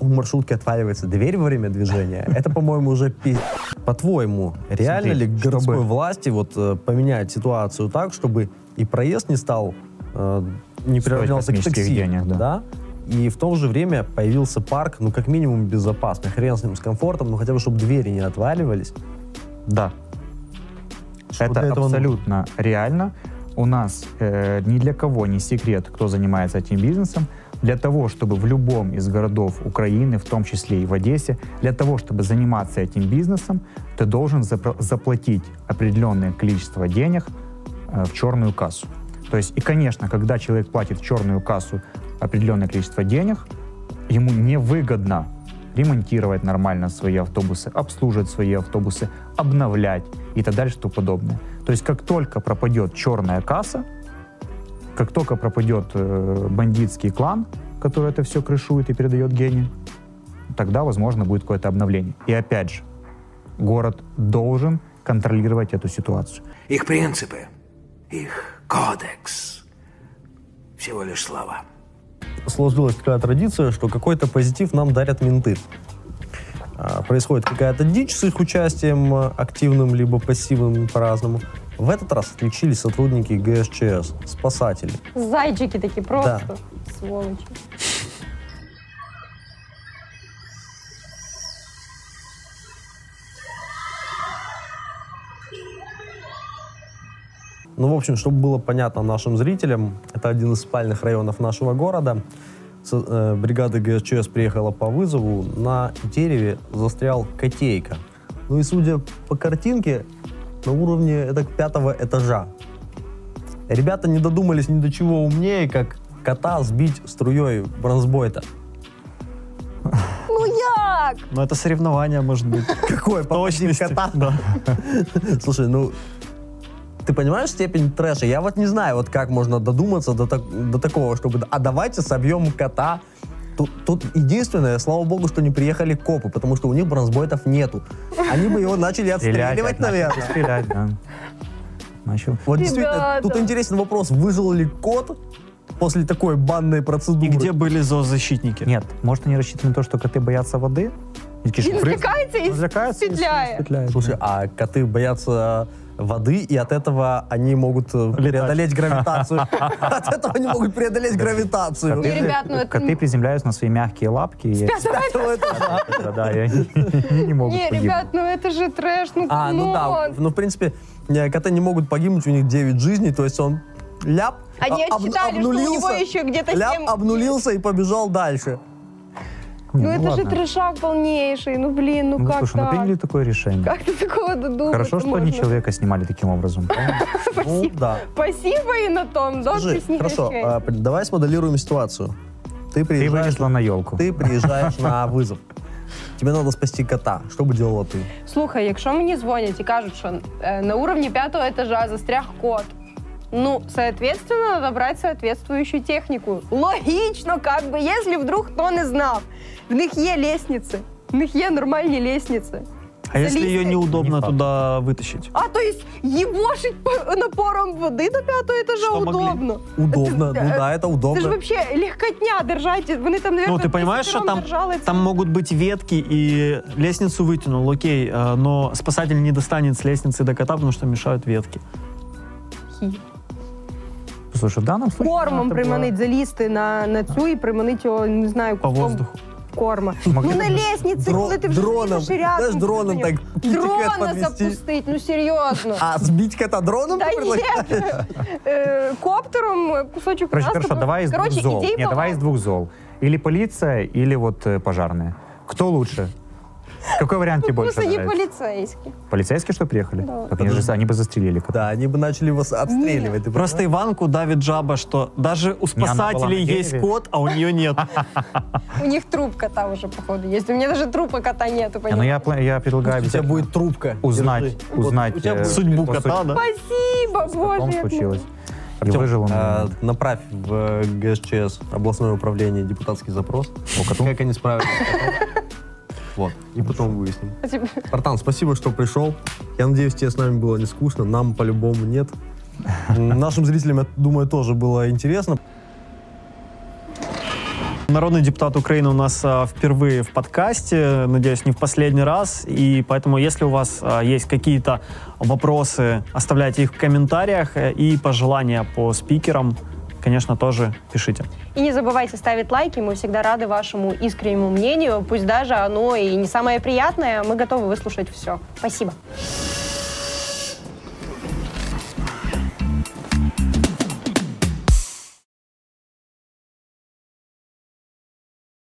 у 0.00 0.06
маршрутки 0.06 0.52
отваливается 0.52 1.06
дверь 1.06 1.36
во 1.36 1.44
время 1.44 1.68
движения, 1.70 2.24
это, 2.34 2.50
по-моему, 2.50 2.90
уже 2.90 3.10
пи... 3.10 3.36
По-твоему, 3.84 4.54
реально 4.68 5.14
Смотри, 5.14 5.26
ли 5.26 5.26
городской 5.26 5.76
чтобы- 5.76 5.88
власти 5.88 6.28
вот 6.30 6.52
э, 6.56 6.76
поменять 6.76 7.30
ситуацию 7.30 7.88
так, 7.88 8.12
чтобы 8.12 8.48
и 8.76 8.84
проезд 8.84 9.28
не 9.28 9.36
стал, 9.36 9.74
э, 10.14 10.42
не 10.86 11.00
приравнялся 11.00 11.52
к 11.52 11.62
такси, 11.62 11.94
денег, 11.94 12.26
да. 12.26 12.62
И 13.08 13.30
в 13.30 13.36
то 13.38 13.54
же 13.54 13.68
время 13.68 14.04
появился 14.04 14.60
парк, 14.60 14.96
ну, 15.00 15.10
как 15.10 15.28
минимум, 15.28 15.64
безопасный. 15.64 16.30
Хрен 16.30 16.56
с 16.58 16.62
ним, 16.62 16.76
с 16.76 16.80
комфортом, 16.80 17.30
но 17.30 17.38
хотя 17.38 17.54
бы, 17.54 17.58
чтобы 17.58 17.78
двери 17.78 18.10
не 18.10 18.20
отваливались. 18.20 18.92
Да. 19.66 19.92
Что 21.30 21.44
Это 21.44 21.72
абсолютно 21.72 22.44
реально. 22.58 23.14
У 23.56 23.64
нас 23.64 24.04
э, 24.18 24.60
ни 24.66 24.78
для 24.78 24.92
кого 24.92 25.26
не 25.26 25.40
секрет, 25.40 25.88
кто 25.90 26.06
занимается 26.06 26.58
этим 26.58 26.76
бизнесом. 26.76 27.26
Для 27.62 27.76
того, 27.76 28.08
чтобы 28.08 28.36
в 28.36 28.46
любом 28.46 28.92
из 28.92 29.08
городов 29.08 29.60
Украины, 29.64 30.18
в 30.18 30.24
том 30.24 30.44
числе 30.44 30.82
и 30.82 30.86
в 30.86 30.92
Одессе, 30.92 31.38
для 31.60 31.72
того, 31.72 31.98
чтобы 31.98 32.22
заниматься 32.22 32.80
этим 32.80 33.08
бизнесом, 33.08 33.60
ты 33.96 34.04
должен 34.04 34.42
заплатить 34.42 35.42
определенное 35.66 36.32
количество 36.32 36.86
денег 36.86 37.26
э, 37.88 38.04
в 38.04 38.12
черную 38.12 38.52
кассу. 38.52 38.86
То 39.30 39.36
есть, 39.36 39.52
и, 39.56 39.60
конечно, 39.60 40.08
когда 40.08 40.38
человек 40.38 40.70
платит 40.70 41.00
в 41.00 41.04
черную 41.04 41.40
кассу 41.40 41.82
определенное 42.20 42.68
количество 42.68 43.04
денег, 43.04 43.46
ему 44.08 44.30
невыгодно 44.30 45.26
ремонтировать 45.74 46.42
нормально 46.42 46.88
свои 46.88 47.16
автобусы, 47.16 47.70
обслуживать 47.74 48.28
свои 48.28 48.52
автобусы, 48.54 49.08
обновлять 49.36 50.04
и 50.34 50.42
так 50.42 50.54
далее, 50.54 50.72
что 50.72 50.88
подобное. 50.88 51.38
То 51.64 51.72
есть 51.72 51.84
как 51.84 52.02
только 52.02 52.40
пропадет 52.40 52.94
черная 52.94 53.40
касса, 53.40 53.84
как 54.98 55.12
только 55.12 55.36
пропадет 55.36 55.92
э, 55.94 56.48
бандитский 56.50 57.10
клан, 57.10 57.46
который 57.80 58.10
это 58.10 58.24
все 58.24 58.42
крышует 58.42 58.90
и 58.90 58.94
передает 58.94 59.30
гений, 59.32 59.70
тогда, 60.56 60.82
возможно, 60.82 61.24
будет 61.24 61.42
какое-то 61.42 61.68
обновление. 61.68 62.14
И 62.26 62.32
опять 62.32 62.72
же, 62.72 62.82
город 63.58 64.02
должен 64.16 64.80
контролировать 65.04 65.72
эту 65.72 65.86
ситуацию. 65.86 66.44
Их 66.66 66.84
принципы, 66.84 67.46
их 68.10 68.60
кодекс. 68.66 69.64
Всего 70.76 71.04
лишь 71.04 71.22
слова. 71.22 71.62
сложилась 72.48 72.96
такая 72.96 73.20
традиция, 73.20 73.70
что 73.70 73.86
какой-то 73.86 74.26
позитив 74.26 74.74
нам 74.74 74.92
дарят 74.92 75.20
менты. 75.22 75.56
А, 76.76 77.02
Происходит 77.02 77.44
какая-то 77.44 77.84
дичь 77.84 78.16
с 78.16 78.24
их 78.24 78.40
участием 78.40 79.14
э, 79.14 79.30
активным 79.36 79.94
либо 79.94 80.18
пассивным 80.18 80.88
по-разному. 80.88 81.40
В 81.78 81.90
этот 81.90 82.12
раз 82.12 82.32
отличились 82.34 82.80
сотрудники 82.80 83.32
ГСЧС, 83.34 84.12
спасатели. 84.26 84.92
Зайчики 85.14 85.78
такі 85.78 86.00
просто. 86.00 86.56
Сволочі. 86.98 87.44
Ну, 97.76 97.88
в 97.88 97.96
общем, 97.96 98.16
чтобы 98.16 98.40
было 98.40 98.58
понятно 98.58 99.02
нашим 99.02 99.36
зрителям, 99.36 99.98
это 100.12 100.28
один 100.28 100.52
из 100.52 100.60
спальных 100.60 101.02
районов 101.04 101.38
нашего 101.38 101.74
города. 101.74 102.18
С- 102.82 102.92
э, 103.06 103.34
бригада 103.36 103.78
ГСЧС 103.78 104.26
приехала 104.28 104.70
по 104.72 104.86
вызову. 104.88 105.44
На 105.56 105.92
дереве 106.02 106.58
застрял 106.74 107.26
котейка. 107.36 107.96
Ну 108.48 108.58
и 108.58 108.62
судя 108.64 108.98
по 109.28 109.36
картинке, 109.36 110.04
на 110.66 110.72
уровне 110.72 111.14
это 111.14 111.44
пятого 111.44 111.94
этажа. 111.98 112.48
Ребята 113.68 114.08
не 114.08 114.18
додумались 114.18 114.68
ни 114.68 114.80
до 114.80 114.90
чего 114.90 115.24
умнее, 115.24 115.68
как 115.68 115.96
кота 116.24 116.62
сбить 116.62 117.02
струей 117.06 117.62
бронзбойта. 117.82 118.42
Ну 120.28 120.46
як? 120.46 121.16
Ну, 121.30 121.42
это 121.42 121.54
соревнование, 121.54 122.20
может 122.20 122.46
быть. 122.46 122.66
Какое? 122.88 123.24
Точность 123.24 123.78
кота? 123.78 124.10
Слушай, 125.42 125.68
ну, 125.68 125.92
ты 127.06 127.14
понимаешь 127.14 127.50
степень 127.50 127.90
трэша? 127.90 128.26
Я 128.26 128.40
вот 128.40 128.56
не 128.56 128.66
знаю, 128.66 128.96
вот 128.96 129.08
как 129.08 129.30
можно 129.30 129.60
додуматься 129.60 130.12
до, 130.12 130.26
так- 130.26 130.70
до 130.70 130.78
такого, 130.78 131.16
чтобы... 131.16 131.46
А 131.50 131.58
давайте 131.58 132.02
собьем 132.02 132.52
кота. 132.52 133.00
Тут, 133.57 133.69
тут 133.85 134.05
единственное, 134.15 134.79
слава 134.79 135.03
богу, 135.03 135.27
что 135.27 135.41
не 135.41 135.51
приехали 135.51 135.93
копы, 135.95 136.29
потому 136.29 136.55
что 136.55 136.67
у 136.69 136.73
них 136.73 136.87
бронзбойтов 136.87 137.45
нету. 137.45 137.81
Они 138.31 138.47
бы 138.47 138.61
его 138.61 138.75
начали 138.77 139.09
отстреливать, 139.09 139.59
опять 139.59 139.79
начали 139.79 140.01
наверное. 140.01 140.25
Стрелять, 140.25 140.67
да. 140.67 140.89
Начал. 142.05 142.37
Вот 142.45 142.59
действительно, 142.59 143.19
тут 143.21 143.37
интересный 143.37 143.77
вопрос, 143.77 144.11
выжил 144.11 144.51
ли 144.51 144.65
кот 144.65 145.17
после 145.79 146.03
такой 146.03 146.35
банной 146.35 146.81
процедуры? 146.81 147.27
И 147.27 147.29
где 147.29 147.51
были 147.51 147.81
зоозащитники? 147.81 148.63
Нет, 148.63 148.83
может, 149.03 149.27
они 149.27 149.37
рассчитаны 149.37 149.69
на 149.69 149.75
то, 149.75 149.83
что 149.83 149.97
коты 149.97 150.19
боятся 150.19 150.57
воды? 150.57 150.91
И 151.45 151.49
такие, 151.49 151.73
Він 151.73 151.79
«Фриц, 151.79 151.99
злякається 151.99 152.37
і 152.37 152.51
Злякається 152.53 153.05
і 153.05 153.09
петляє. 153.09 153.57
петляє. 153.57 153.87
Слушай, 153.89 154.15
а 154.19 154.45
коты 154.57 154.85
боятся 154.85 155.67
воды, 155.98 156.36
и 156.36 156.56
от 156.56 156.72
этого 156.72 157.26
они 157.28 157.54
могут 157.54 157.94
э, 157.94 158.12
преодолеть 158.12 158.74
гравитацию. 158.74 159.40
От 159.80 160.12
этого 160.14 160.34
они 160.34 160.46
могут 160.46 160.74
преодолеть 160.74 161.16
гравитацию. 161.16 162.02
Ребят, 162.02 162.46
ну. 162.48 162.66
Коты 162.68 162.96
приземляются 162.96 163.46
на 163.46 163.52
свои 163.52 163.68
мягкие 163.68 164.10
лапки. 164.10 164.68
Да, 166.02 166.12
да, 166.12 166.32
и 166.32 166.38
они 166.38 166.70
они 167.10 167.22
не 167.26 167.34
могут 167.34 167.54
Не, 167.54 167.70
ребят, 167.70 168.08
ну 168.12 168.20
это 168.20 168.50
же 168.50 168.70
трэш, 168.70 169.10
ну 169.14 169.26
А, 169.28 169.52
ну 169.52 169.72
да, 169.72 170.08
ну 170.16 170.30
в 170.30 170.34
принципе, 170.34 170.72
не, 171.08 171.28
коты 171.30 171.50
не 171.50 171.60
могут 171.60 171.88
погибнуть, 171.88 172.26
у 172.26 172.30
них 172.30 172.46
9 172.46 172.80
жизней, 172.80 173.12
то 173.12 173.24
есть 173.24 173.40
он 173.40 173.60
ляп, 174.04 174.36
Они 174.60 174.84
об- 174.84 174.94
отчитали, 174.94 175.40
что 175.40 175.48
у 175.48 175.52
него 175.52 175.76
обнулился, 175.76 175.92
еще 175.94 176.22
где-то 176.22 176.56
ляп, 176.56 176.74
семь- 176.74 176.86
обнулился 176.86 177.50
и 177.50 177.58
побежал 177.58 178.08
дальше. 178.08 178.58
Ну, 179.75 179.89
это 179.89 180.03
же 180.03 180.09
ладно. 180.09 180.29
трешак 180.29 180.75
полнейший. 180.79 181.57
Ну, 181.57 181.71
блин, 181.71 182.09
ну, 182.11 182.19
Ну, 182.19 182.25
как 182.27 182.37
слушай, 182.37 182.57
ну 182.57 182.61
так? 182.63 182.69
приняли 182.71 182.95
такое 182.95 183.23
решение. 183.25 183.63
Как 183.63 183.79
ты 183.83 183.93
такого 184.07 184.35
додуматься 184.35 184.71
Хорошо, 184.71 184.99
что 184.99 185.09
можно? 185.09 185.25
они 185.27 185.33
человека 185.33 185.71
снимали 185.71 186.03
таким 186.05 186.29
образом. 186.29 186.67
правильно? 186.67 186.99
Ну, 187.45 187.69
да. 187.79 187.97
Спасибо 188.13 188.77
и 188.85 188.89
на 188.89 189.05
том, 189.05 189.41
да, 189.41 189.51
Скажи, 189.51 189.73
ты 189.75 189.81
с 189.81 189.89
них 189.89 189.97
хорошо, 189.97 190.25
общаешься. 190.27 190.55
а, 190.55 190.59
п- 190.59 190.71
давай 190.71 191.05
смоделируем 191.05 191.57
ситуацию. 191.57 192.13
Ты 192.73 192.79
Ты 192.81 192.85
приезжаешь, 192.85 193.11
вылезла 193.25 193.47
на 193.47 193.59
елку. 193.59 193.97
ты 193.97 194.13
приезжаешь 194.13 194.77
на 194.79 195.07
вызов. 195.07 195.37
Тебе 196.19 196.31
надо 196.33 196.51
спасти 196.51 196.83
кота. 196.83 197.21
Что 197.31 197.43
бы 197.43 197.55
делала 197.55 197.83
ты? 197.83 197.97
Слухай, 198.27 198.65
якщо 198.65 198.93
мені 198.93 199.17
дзвонять 199.17 199.59
і 199.59 199.63
кажуть, 199.63 199.95
що 199.95 200.13
е, 200.41 200.61
на 200.61 200.75
уровні 200.75 201.09
п'ятого 201.09 201.43
етажа 201.43 201.87
застряг 201.89 202.25
кот, 202.41 202.63
ну, 203.31 203.61
соответственно, 203.75 204.59
надо 204.59 204.75
брать 204.75 204.99
соответствующую 204.99 205.81
технику. 205.83 206.41
Логично, 206.51 207.39
как 207.39 207.63
бы, 207.71 207.79
если 207.79 208.17
вдруг 208.17 208.45
хто 208.53 208.71
не 208.71 208.85
знав. 208.85 209.21
В 209.69 209.73
них 209.73 209.97
є 209.97 210.15
лестниці, 210.17 210.77
в 211.11 211.15
них 211.15 211.35
є 211.35 211.49
нормальні 211.51 212.01
лестниці. 212.01 212.53
А 213.15 213.19
если 213.19 213.41
ее 213.41 213.59
Залезть- 213.59 213.69
неудобно 213.69 214.15
Не 214.15 214.21
факт. 214.21 214.25
туда 214.31 214.79
вытащить? 214.79 215.29
А, 215.33 215.47
то 215.47 215.59
есть 215.59 215.85
ебошить 216.03 216.75
по- 216.83 217.15
напором 217.15 217.73
води 217.75 218.09
до 218.09 218.19
п'ятого 218.19 218.59
етажа 218.59 218.85
Що 218.85 219.01
могли? 219.01 219.23
удобно. 219.23 219.59
Удобно. 219.77 220.25
Ну 220.27 220.33
Це- 220.33 220.55
да, 220.57 220.69
это 220.71 220.79
Це 220.81 220.87
ж 220.87 220.93
удобно. 220.93 221.29
вообще 221.29 221.55
легкотня 221.55 222.41
держать. 222.47 222.97
Вони 223.03 223.19
там, 223.19 223.35
наверное, 223.35 223.57
Ну, 223.63 223.63
ты 223.67 223.71
понимаешь, 223.71 224.05
что 224.07 224.19
там, 224.19 224.39
держали 224.39 224.73
це. 224.73 224.79
там 224.85 224.97
могут 224.97 225.29
быть 225.29 225.53
ветки, 225.69 225.95
и 226.11 226.57
лестницу 226.81 227.25
вытянул, 227.25 227.71
окей, 227.73 228.11
э, 228.11 228.35
но 228.35 228.71
спасатель 228.75 229.15
не 229.21 229.31
достанет 229.31 229.77
с 229.77 229.85
лестницы 229.85 230.23
до 230.23 230.35
кота, 230.35 230.53
потому 230.53 230.71
что 230.71 230.85
мешают 230.87 231.27
ветки. 231.27 231.59
Слушай, 234.39 234.63
в 234.63 234.65
данном 234.65 234.91
случае... 234.91 235.13
Кормом 235.15 235.47
надо 235.47 235.49
было- 235.49 235.53
приманить, 235.61 235.97
залізти 235.97 236.49
на, 236.49 236.87
на 236.87 237.03
цю 237.03 237.27
і 237.27 237.35
приманить 237.35 237.85
його, 237.85 238.07
не 238.07 238.29
знаю, 238.29 238.57
По 238.57 238.67
куском 238.69 238.83
воздуху. 238.83 239.11
корма. 239.55 239.93
Могли 240.05 240.33
ну 240.35 240.43
на 240.43 240.49
б 240.49 240.51
лестниці, 240.51 241.11
дро- 241.11 241.13
коли 241.13 241.37
ти 241.37 241.47
вже 241.47 241.61
дроном, 241.61 241.99
їдеш 242.01 242.09
рядом. 242.19 242.37
знаєш, 242.37 242.55
дроном 242.55 242.99
так 242.99 243.15
кітикет 243.41 243.61
Дрона 243.61 243.95
подвести. 243.99 244.43
запустить, 244.45 244.83
ну 244.87 244.99
серйозно. 244.99 245.75
А 245.79 245.97
сбить 245.99 246.35
кота 246.35 246.61
дроном 246.61 246.99
Та 246.99 247.05
ты 247.05 247.09
ні, 247.09 247.15
предлагаешь? 247.15 248.05
Е, 248.47 248.91
коптером 248.99 249.71
е, 249.73 249.83
кусочок 249.93 250.29
Короче, 250.29 250.47
м'яса. 250.47 250.59
хорошо, 250.67 250.75
давай 250.79 251.03
из 251.03 251.11
двух 251.11 251.23
Короче, 251.23 251.41
зол. 251.41 251.63
ідей 251.63 251.75
Нет, 251.77 251.89
давай 251.89 252.09
из 252.11 252.17
багато. 252.17 252.19
двух 252.19 252.37
зол. 252.37 252.67
Или 253.03 253.17
полиция, 253.17 253.81
или 253.95 254.15
вот 254.15 254.47
э, 254.47 254.59
пожарные. 254.59 255.13
Кто 255.45 255.69
лучше? 255.69 256.07
Какой 256.98 257.18
вариант 257.18 257.44
тебе 257.44 257.54
больше 257.54 257.74
Просто 257.74 257.90
не 257.90 258.06
поліцейські. 258.08 258.90
Полицейские, 259.10 259.54
что 259.54 259.66
приехали? 259.66 260.02
Да. 260.02 260.26
Так 260.30 260.40
они 260.40 260.50
же 260.50 260.72
они 260.72 260.84
бы 260.84 260.92
застрелили. 260.94 261.42
Да, 261.48 261.68
они 261.68 261.86
бы 261.86 261.98
начали 261.98 262.30
вас 262.30 262.52
обстреливать. 262.52 263.32
Просто 263.32 263.64
Иванку 263.64 264.08
давит 264.08 264.42
жаба, 264.42 264.76
что 264.76 265.10
даже 265.16 265.56
у 265.60 265.66
спасателей 265.66 266.58
есть 266.58 266.80
кот, 266.80 267.08
а 267.10 267.20
у 267.20 267.28
нее 267.28 267.52
нет. 267.52 267.76
У 268.82 268.86
них 268.86 269.04
труп 269.04 269.36
кота 269.36 269.66
уже, 269.66 269.88
походу, 269.88 270.28
есть. 270.28 270.50
У 270.50 270.52
меня 270.52 270.68
даже 270.68 270.86
трупа 270.86 271.20
кота 271.20 271.48
нету, 271.48 271.80
Не, 271.84 271.96
Ну 271.96 272.02
я, 272.02 272.60
предлагаю 272.60 273.02
У 273.02 273.06
тебя 273.06 273.22
будет 273.22 273.52
трубка. 273.52 273.96
узнать, 274.02 274.42
Держи. 274.42 274.86
узнать 274.86 275.14
Вот 275.14 275.18
у 275.18 275.22
тебя 275.22 275.34
э, 275.34 275.44
Судьбу 275.44 275.86
кота, 275.86 276.24
да? 276.24 276.36
Спасибо, 276.36 277.28
что 277.28 277.38
боже. 277.38 277.72
як 277.72 277.80
случилось. 277.80 278.22
Артем, 278.80 279.00
выжил 279.00 279.22
он. 279.22 279.30
а, 279.32 279.68
направь 279.82 280.20
в 280.30 280.52
э, 280.52 280.84
ГСЧС 280.84 281.60
областное 281.72 282.12
управление 282.12 282.62
депутатский 282.64 283.12
запрос. 283.12 283.50
Как 283.98 284.20
они 284.20 284.32
справились. 284.32 284.68
Вот, 286.18 286.32
и 286.56 286.62
потом 286.62 286.98
выясним. 286.98 287.30
Спасибо. 287.38 287.66
Братан, 287.92 288.18
спасибо, 288.18 288.56
что 288.56 288.70
пришел. 288.70 289.14
Я 289.56 289.68
надеюсь, 289.68 289.94
тебе 289.94 290.10
с 290.10 290.16
нами 290.16 290.36
было 290.36 290.56
не 290.56 290.66
скучно. 290.66 291.04
Нам 291.04 291.32
по-любому 291.32 291.84
нет. 291.86 292.08
Нашим 292.96 293.44
зрителям, 293.44 293.78
я 293.78 293.86
думаю, 293.96 294.26
тоже 294.26 294.54
было 294.54 294.90
интересно. 294.90 295.38
Народный 297.86 298.20
депутат 298.20 298.56
Украины 298.56 298.88
у 298.88 298.92
нас 298.94 299.20
а, 299.24 299.46
впервые 299.46 300.02
в 300.02 300.10
подкасте, 300.12 301.06
надеюсь, 301.06 301.46
не 301.46 301.52
в 301.52 301.56
последний 301.56 302.02
раз. 302.02 302.44
И 302.46 302.84
поэтому, 302.86 303.16
если 303.16 303.44
у 303.44 303.50
вас 303.50 303.78
а, 303.80 304.00
есть 304.02 304.26
какие-то 304.26 304.80
вопросы, 305.20 306.02
оставляйте 306.12 306.64
их 306.64 306.74
в 306.74 306.76
комментариях. 306.76 307.56
э, 307.56 307.72
И 307.72 307.96
пожелания 307.96 308.66
по 308.74 308.92
спикерам, 308.92 309.56
конечно, 310.02 310.36
тоже 310.36 310.74
пишите. 310.92 311.24
И 311.54 311.60
не 311.60 311.72
забывайте 311.72 312.16
ставить 312.16 312.50
лайки, 312.50 312.80
мы 312.80 312.94
всегда 312.94 313.22
рады 313.22 313.46
вашему 313.46 313.92
искреннему 313.92 314.50
мнению, 314.50 315.04
пусть 315.08 315.26
даже 315.26 315.54
оно 315.54 315.96
и 315.96 316.14
не 316.14 316.26
самое 316.26 316.60
приятное, 316.60 317.22
мы 317.22 317.36
готовы 317.36 317.66
выслушать 317.68 318.08
все. 318.10 318.40
Спасибо. 318.56 318.92